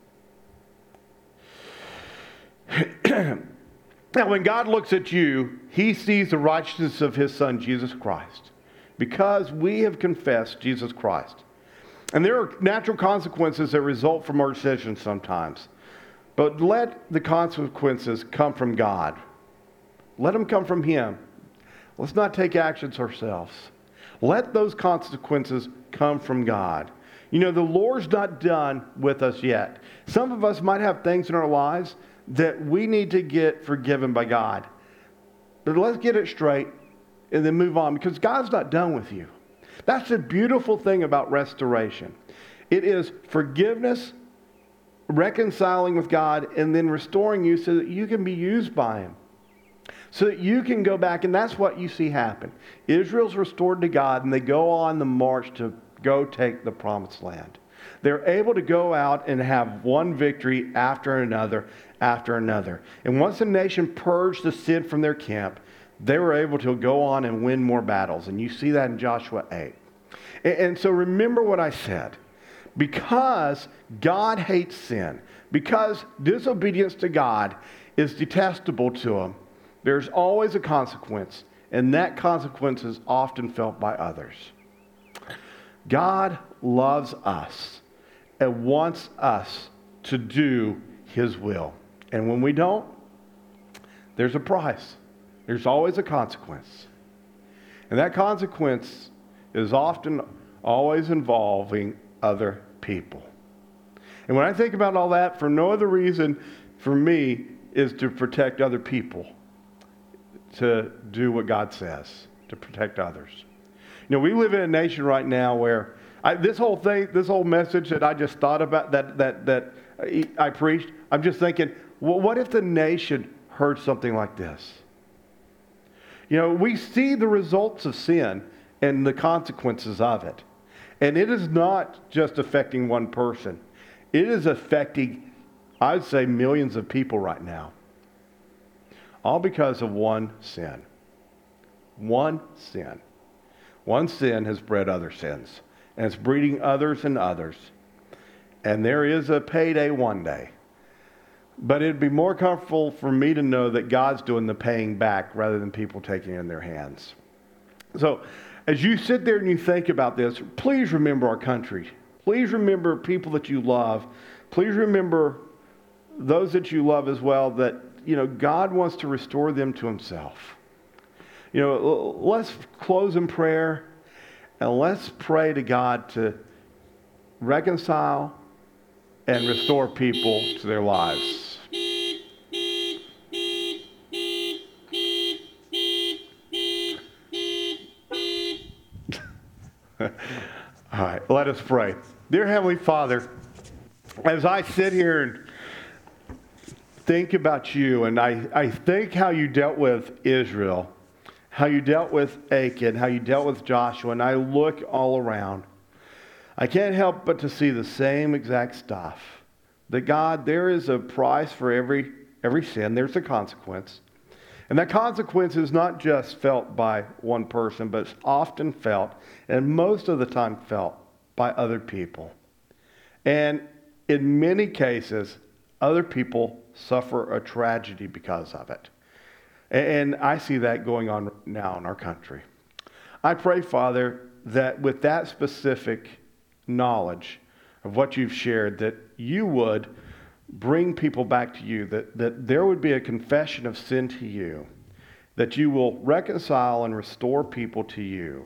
now, 3.06 4.28
when 4.28 4.44
God 4.44 4.68
looks 4.68 4.94
at 4.94 5.12
you, 5.12 5.60
he 5.70 5.94
sees 5.94 6.30
the 6.30 6.38
righteousness 6.38 7.02
of 7.02 7.16
his 7.16 7.34
son, 7.34 7.60
Jesus 7.60 7.94
Christ, 7.94 8.52
because 8.98 9.52
we 9.52 9.82
have 9.82 10.00
confessed 10.00 10.60
Jesus 10.60 10.92
Christ. 10.92 11.44
And 12.14 12.24
there 12.24 12.40
are 12.40 12.54
natural 12.62 12.98
consequences 12.98 13.72
that 13.72 13.82
result 13.82 14.26
from 14.26 14.40
our 14.40 14.54
decisions 14.54 15.02
sometimes. 15.02 15.68
But 16.36 16.62
let 16.62 17.12
the 17.12 17.20
consequences 17.20 18.24
come 18.24 18.54
from 18.54 18.76
God. 18.76 19.20
Let 20.18 20.34
them 20.34 20.46
come 20.46 20.66
from 20.66 20.84
Him. 20.84 21.18
Let's 21.98 22.16
not 22.16 22.34
take 22.34 22.56
actions 22.56 23.00
ourselves. 23.00 23.52
Let 24.22 24.54
those 24.54 24.74
consequences 24.74 25.68
come 25.92 26.20
from 26.20 26.46
God. 26.46 26.92
You 27.32 27.40
know, 27.40 27.52
the 27.52 27.62
Lord's 27.62 28.08
not 28.10 28.40
done 28.40 28.86
with 28.98 29.22
us 29.22 29.44
yet. 29.44 29.82
Some 30.06 30.32
of 30.32 30.44
us 30.46 30.62
might 30.62 30.82
have 30.82 31.04
things 31.04 31.30
in 31.30 31.36
our 31.36 31.48
lives 31.48 31.96
that 32.30 32.64
we 32.66 32.88
need 32.88 33.12
to 33.12 33.22
get 33.22 33.66
forgiven 33.66 34.14
by 34.14 34.26
God. 34.26 34.68
But 35.66 35.78
let's 35.78 35.98
get 35.98 36.16
it 36.16 36.28
straight 36.28 36.68
and 37.32 37.46
then 37.46 37.56
move 37.56 37.78
on 37.78 37.94
because 37.94 38.20
God's 38.20 38.52
not 38.52 38.72
done 38.72 38.94
with 38.94 39.12
you. 39.12 39.28
That's 39.86 40.10
the 40.10 40.18
beautiful 40.18 40.78
thing 40.78 41.04
about 41.04 41.32
restoration. 41.32 42.14
It 42.70 42.84
is 42.84 43.12
forgiveness, 43.30 44.14
reconciling 45.08 45.96
with 45.96 46.10
God, 46.10 46.54
and 46.58 46.76
then 46.76 46.90
restoring 46.90 47.44
you 47.44 47.58
so 47.58 47.76
that 47.76 47.88
you 47.88 48.08
can 48.08 48.24
be 48.24 48.34
used 48.34 48.76
by 48.76 49.02
Him. 49.02 49.16
So 50.12 50.26
that 50.26 50.40
you 50.40 50.64
can 50.64 50.84
go 50.84 50.98
back, 50.98 51.24
and 51.24 51.34
that's 51.34 51.58
what 51.58 51.78
you 51.78 51.88
see 51.88 52.10
happen. 52.10 52.52
Israel's 52.88 53.36
restored 53.36 53.82
to 53.82 53.88
God, 53.88 54.24
and 54.24 54.34
they 54.34 54.40
go 54.40 54.70
on 54.70 55.00
the 55.00 55.06
march 55.06 55.54
to 55.56 55.74
go 56.02 56.26
take 56.26 56.64
the 56.64 56.72
promised 56.72 57.24
land. 57.24 57.58
They're 58.02 58.26
able 58.28 58.54
to 58.54 58.62
go 58.62 58.94
out 58.94 59.28
and 59.28 59.40
have 59.42 59.84
one 59.84 60.16
victory 60.16 60.72
after 60.76 61.18
another 61.18 61.68
after 62.02 62.38
another. 62.38 62.82
And 63.06 63.20
once 63.20 63.40
the 63.40 63.46
nation 63.46 63.88
purged 63.88 64.44
the 64.44 64.52
sin 64.52 64.84
from 64.84 65.02
their 65.02 65.16
camp, 65.16 65.60
they 66.00 66.20
were 66.20 66.34
able 66.34 66.58
to 66.60 66.76
go 66.76 67.02
on 67.02 67.26
and 67.26 67.44
win 67.44 67.64
more 67.64 67.82
battles. 67.82 68.28
And 68.28 68.40
you 68.40 68.50
see 68.50 68.72
that 68.72 68.90
in 68.90 68.98
Joshua 68.98 69.46
8. 69.52 69.74
And, 70.44 70.78
so 70.78 70.90
remember 70.90 71.42
what 71.42 71.60
I 71.60 71.72
said. 71.72 72.18
Because 72.76 73.68
God 74.02 74.38
hates 74.38 74.76
sin, 74.76 75.20
because 75.52 76.06
disobedience 76.22 76.94
to 76.96 77.10
God 77.10 77.56
is 77.96 78.14
detestable 78.14 78.92
to 78.92 79.18
him, 79.18 79.36
there's 79.84 80.10
always 80.10 80.54
a 80.54 80.60
consequence, 80.60 81.44
and 81.72 81.94
that 81.96 82.18
consequence 82.18 82.84
is 82.84 83.00
often 83.08 83.50
felt 83.50 83.80
by 83.80 83.94
others. 83.96 84.36
God 85.88 86.38
loves 86.62 87.16
us 87.24 87.82
and 88.40 88.66
wants 88.66 89.10
us 89.18 89.70
to 90.04 90.18
do 90.18 90.80
his 91.06 91.38
will. 91.38 91.74
And 92.12 92.30
when 92.30 92.42
we 92.42 92.54
don't, 92.54 92.86
there's 94.16 94.36
a 94.36 94.40
price. 94.40 94.96
There's 95.46 95.66
always 95.66 95.98
a 95.98 96.04
consequence. 96.04 96.88
And 97.90 98.00
that 98.00 98.14
consequence 98.14 99.12
is 99.54 99.74
often 99.74 100.22
always 100.64 101.10
involving 101.10 101.98
other 102.22 102.62
people. 102.82 103.24
And 104.28 104.36
when 104.36 104.46
I 104.46 104.54
think 104.54 104.74
about 104.74 104.96
all 104.96 105.10
that, 105.10 105.40
for 105.40 105.50
no 105.50 105.72
other 105.72 105.88
reason 105.88 106.42
for 106.78 106.94
me 106.94 107.46
is 107.74 107.94
to 107.94 108.10
protect 108.10 108.60
other 108.60 108.80
people, 108.80 109.26
to 110.58 110.92
do 111.12 111.32
what 111.32 111.46
God 111.46 111.74
says, 111.74 112.28
to 112.50 112.56
protect 112.56 113.00
others. 113.00 113.30
You 114.10 114.16
know, 114.16 114.20
we 114.20 114.34
live 114.34 114.54
in 114.54 114.62
a 114.62 114.68
nation 114.68 115.06
right 115.06 115.26
now 115.26 115.56
where 115.56 115.96
I, 116.24 116.34
this 116.36 116.58
whole 116.58 116.76
thing, 116.76 117.08
this 117.14 117.28
whole 117.28 117.44
message 117.44 117.90
that 117.90 118.04
I 118.04 118.14
just 118.14 118.40
thought 118.40 118.62
about, 118.62 118.92
that, 118.92 119.18
that, 119.18 119.46
that 119.46 119.74
I 120.38 120.50
preached, 120.50 120.92
I'm 121.12 121.24
just 121.24 121.40
thinking, 121.40 121.72
what 122.00 122.38
if 122.38 122.50
the 122.50 122.62
nation 122.62 123.34
heard 123.50 123.80
something 123.80 124.16
like 124.16 124.36
this? 124.36 124.74
You 126.30 126.38
know, 126.38 126.54
we 126.54 126.76
see 126.76 127.16
the 127.16 127.28
results 127.28 127.86
of 127.86 127.96
sin 127.96 128.44
and 128.82 129.06
the 129.06 129.14
consequences 129.14 130.02
of 130.02 130.24
it. 130.24 130.44
And 131.02 131.18
it 131.18 131.30
is 131.30 131.48
not 131.48 132.10
just 132.10 132.38
affecting 132.38 132.88
one 132.88 133.08
person, 133.08 133.60
it 134.14 134.28
is 134.28 134.46
affecting, 134.46 135.32
I'd 135.82 136.04
say, 136.04 136.26
millions 136.26 136.76
of 136.76 136.90
people 136.90 137.20
right 137.20 137.42
now. 137.42 137.72
All 139.24 139.40
because 139.40 139.82
of 139.82 139.92
one 139.92 140.32
sin. 140.40 140.84
One 141.98 142.40
sin. 142.56 143.02
One 143.86 144.08
sin 144.08 144.46
has 144.46 144.60
bred 144.60 144.90
other 144.90 145.12
sins, 145.12 145.62
and 145.96 146.06
it's 146.06 146.16
breeding 146.16 146.62
others 146.62 147.06
and 147.06 147.18
others. 147.18 147.56
And 148.64 148.84
there 148.84 149.06
is 149.06 149.30
a 149.30 149.40
payday 149.40 149.92
one 149.92 150.24
day. 150.24 150.50
But 151.60 151.82
it'd 151.82 152.00
be 152.00 152.10
more 152.10 152.36
comfortable 152.36 152.92
for 152.92 153.12
me 153.12 153.34
to 153.34 153.42
know 153.42 153.70
that 153.72 153.90
God's 153.90 154.22
doing 154.22 154.46
the 154.46 154.54
paying 154.54 154.98
back 154.98 155.34
rather 155.34 155.58
than 155.58 155.72
people 155.72 156.02
taking 156.02 156.36
it 156.36 156.40
in 156.40 156.48
their 156.48 156.62
hands. 156.62 157.16
So, 157.98 158.22
as 158.68 158.84
you 158.84 158.98
sit 158.98 159.24
there 159.26 159.38
and 159.38 159.50
you 159.50 159.58
think 159.58 159.90
about 159.90 160.18
this, 160.18 160.42
please 160.58 160.92
remember 160.92 161.28
our 161.28 161.38
country. 161.38 161.90
Please 162.26 162.52
remember 162.52 162.98
people 162.98 163.32
that 163.32 163.48
you 163.48 163.62
love. 163.62 164.06
Please 164.52 164.76
remember 164.76 165.38
those 166.20 166.52
that 166.54 166.72
you 166.72 166.86
love 166.86 167.08
as 167.08 167.22
well 167.22 167.50
that, 167.52 167.76
you 168.06 168.16
know, 168.16 168.28
God 168.28 168.74
wants 168.74 168.98
to 168.98 169.08
restore 169.08 169.52
them 169.52 169.72
to 169.74 169.88
himself. 169.88 170.56
You 171.54 171.62
know, 171.62 172.18
let's 172.20 172.54
close 172.80 173.16
in 173.16 173.28
prayer 173.28 173.86
and 174.60 174.78
let's 174.78 175.10
pray 175.18 175.54
to 175.54 175.64
God 175.64 176.10
to 176.10 176.34
reconcile 177.40 178.36
and 179.28 179.48
restore 179.48 179.88
people 179.88 180.42
to 180.60 180.68
their 180.68 180.82
lives. 180.82 181.47
All 190.00 190.10
right, 190.94 191.28
let 191.28 191.48
us 191.48 191.60
pray. 191.60 191.96
Dear 192.30 192.46
Heavenly 192.46 192.76
Father, 192.76 193.28
as 194.26 194.46
I 194.46 194.62
sit 194.62 194.94
here 194.94 195.24
and 195.24 195.40
think 197.06 197.34
about 197.34 197.74
you, 197.74 198.04
and 198.04 198.20
I, 198.20 198.48
I 198.54 198.70
think 198.70 199.14
how 199.14 199.30
you 199.30 199.48
dealt 199.48 199.78
with 199.78 200.24
Israel, 200.24 200.92
how 201.50 201.66
you 201.66 201.82
dealt 201.82 202.12
with 202.12 202.38
Achan, 202.52 202.96
how 202.96 203.08
you 203.08 203.20
dealt 203.20 203.48
with 203.48 203.66
Joshua, 203.66 204.12
and 204.12 204.22
I 204.22 204.36
look 204.36 204.84
all 204.88 205.18
around, 205.18 205.64
I 206.60 206.68
can't 206.68 206.94
help 206.94 207.26
but 207.26 207.40
to 207.40 207.50
see 207.50 207.72
the 207.72 207.84
same 207.84 208.36
exact 208.36 208.76
stuff. 208.76 209.20
That 209.90 210.02
God, 210.02 210.46
there 210.46 210.70
is 210.70 210.90
a 210.90 211.00
price 211.00 211.52
for 211.52 211.72
every, 211.72 212.12
every 212.44 212.64
sin, 212.64 212.94
there's 212.94 213.16
a 213.16 213.22
consequence. 213.22 214.02
And 214.70 214.78
that 214.80 214.90
consequence 214.90 215.56
is 215.56 215.72
not 215.72 216.00
just 216.00 216.38
felt 216.38 216.76
by 216.76 217.04
one 217.22 217.46
person, 217.46 217.88
but 217.88 218.02
it's 218.04 218.16
often 218.24 218.74
felt, 218.74 219.14
and 219.48 219.68
most 219.68 220.10
of 220.10 220.20
the 220.20 220.26
time 220.26 220.58
felt, 220.68 220.96
by 221.36 221.52
other 221.52 221.80
people. 221.80 222.32
And 223.24 223.62
in 224.08 224.40
many 224.40 224.68
cases, 224.68 225.38
other 225.82 226.04
people 226.04 226.62
suffer 226.74 227.34
a 227.36 227.40
tragedy 227.40 228.08
because 228.08 228.54
of 228.54 228.70
it. 228.70 228.90
And 229.70 230.16
I 230.16 230.38
see 230.38 230.58
that 230.60 230.86
going 230.86 231.10
on 231.10 231.32
now 231.46 231.78
in 231.78 231.86
our 231.86 231.96
country. 231.96 232.42
I 233.24 233.34
pray, 233.34 233.62
Father, 233.62 234.30
that 234.46 234.82
with 234.82 235.02
that 235.02 235.28
specific 235.28 236.10
knowledge 236.68 237.40
of 237.84 237.96
what 237.96 238.18
you've 238.18 238.34
shared, 238.34 238.80
that 238.80 238.96
you 239.18 239.46
would 239.46 239.88
bring 240.50 240.94
people 240.94 241.26
back 241.26 241.54
to 241.56 241.64
you, 241.64 241.86
that, 241.88 242.18
that 242.18 242.48
there 242.48 242.66
would 242.66 242.82
be 242.82 242.94
a 242.94 243.00
confession 243.00 243.66
of 243.66 243.78
sin 243.78 244.08
to 244.08 244.26
you, 244.26 244.66
that 245.36 245.58
you 245.58 245.70
will 245.70 245.98
reconcile 246.00 246.86
and 246.86 246.96
restore 246.96 247.44
people 247.44 247.84
to 247.84 248.02
you, 248.02 248.46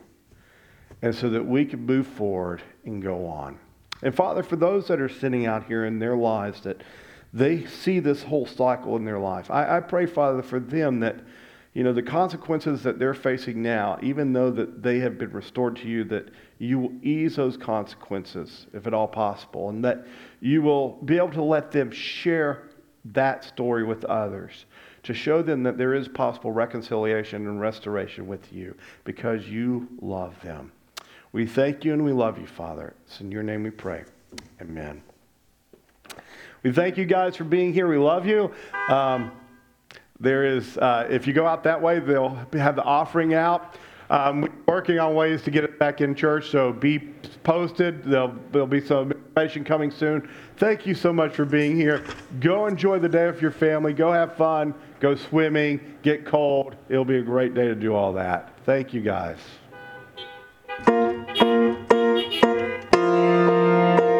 and 1.00 1.14
so 1.14 1.28
that 1.30 1.44
we 1.44 1.64
can 1.64 1.84
move 1.84 2.06
forward 2.06 2.62
and 2.84 3.02
go 3.02 3.26
on. 3.26 3.58
And 4.02 4.14
Father, 4.14 4.42
for 4.42 4.56
those 4.56 4.88
that 4.88 5.00
are 5.00 5.08
sitting 5.08 5.46
out 5.46 5.66
here 5.66 5.84
in 5.84 5.98
their 5.98 6.16
lives 6.16 6.62
that 6.62 6.82
they 7.32 7.64
see 7.64 8.00
this 8.00 8.22
whole 8.24 8.46
cycle 8.46 8.96
in 8.96 9.04
their 9.04 9.18
life, 9.18 9.50
I, 9.50 9.76
I 9.76 9.80
pray, 9.80 10.06
Father, 10.06 10.42
for 10.42 10.60
them 10.60 11.00
that 11.00 11.20
you 11.74 11.82
know 11.82 11.92
the 11.92 12.02
consequences 12.02 12.82
that 12.82 12.98
they're 12.98 13.14
facing 13.14 13.62
now 13.62 13.98
even 14.02 14.32
though 14.32 14.50
that 14.50 14.82
they 14.82 14.98
have 14.98 15.18
been 15.18 15.32
restored 15.32 15.76
to 15.76 15.88
you 15.88 16.04
that 16.04 16.30
you 16.58 16.78
will 16.78 16.92
ease 17.02 17.36
those 17.36 17.56
consequences 17.56 18.66
if 18.72 18.86
at 18.86 18.94
all 18.94 19.08
possible 19.08 19.68
and 19.68 19.84
that 19.84 20.06
you 20.40 20.62
will 20.62 20.98
be 21.04 21.16
able 21.16 21.30
to 21.30 21.42
let 21.42 21.70
them 21.72 21.90
share 21.90 22.68
that 23.04 23.44
story 23.44 23.84
with 23.84 24.04
others 24.04 24.66
to 25.02 25.12
show 25.12 25.42
them 25.42 25.62
that 25.64 25.76
there 25.78 25.94
is 25.94 26.08
possible 26.08 26.52
reconciliation 26.52 27.46
and 27.46 27.60
restoration 27.60 28.26
with 28.26 28.52
you 28.52 28.74
because 29.04 29.48
you 29.48 29.88
love 30.00 30.34
them. 30.42 30.70
We 31.32 31.46
thank 31.46 31.84
you 31.84 31.92
and 31.92 32.04
we 32.04 32.12
love 32.12 32.38
you, 32.38 32.46
Father. 32.46 32.94
It's 33.06 33.20
in 33.20 33.32
your 33.32 33.42
name 33.42 33.62
we 33.62 33.70
pray. 33.70 34.04
Amen. 34.60 35.02
We 36.62 36.72
thank 36.72 36.96
you 36.96 37.04
guys 37.04 37.36
for 37.36 37.44
being 37.44 37.72
here. 37.72 37.88
We 37.88 37.96
love 37.96 38.26
you. 38.26 38.52
Um, 38.88 39.32
there 40.22 40.44
is, 40.46 40.78
uh, 40.78 41.06
if 41.10 41.26
you 41.26 41.32
go 41.32 41.46
out 41.46 41.64
that 41.64 41.80
way, 41.80 41.98
they'll 41.98 42.38
have 42.52 42.76
the 42.76 42.84
offering 42.84 43.34
out. 43.34 43.74
Um, 44.08 44.42
we're 44.42 44.74
working 44.74 44.98
on 44.98 45.14
ways 45.14 45.42
to 45.42 45.50
get 45.50 45.64
it 45.64 45.78
back 45.78 46.00
in 46.00 46.14
church, 46.14 46.50
so 46.50 46.72
be 46.72 46.98
posted. 47.44 48.04
There'll, 48.04 48.34
there'll 48.52 48.66
be 48.66 48.80
some 48.80 49.10
information 49.10 49.64
coming 49.64 49.90
soon. 49.90 50.28
Thank 50.58 50.86
you 50.86 50.94
so 50.94 51.12
much 51.12 51.34
for 51.34 51.44
being 51.44 51.76
here. 51.76 52.04
Go 52.40 52.66
enjoy 52.66 52.98
the 52.98 53.08
day 53.08 53.26
with 53.26 53.42
your 53.42 53.50
family. 53.50 53.92
Go 53.92 54.12
have 54.12 54.36
fun. 54.36 54.74
Go 55.00 55.16
swimming. 55.16 55.80
Get 56.02 56.24
cold. 56.24 56.76
It'll 56.88 57.04
be 57.04 57.18
a 57.18 57.22
great 57.22 57.54
day 57.54 57.66
to 57.66 57.74
do 57.74 57.94
all 57.94 58.12
that. 58.12 58.52
Thank 58.64 58.92
you, 58.94 59.00
guys. 59.00 59.38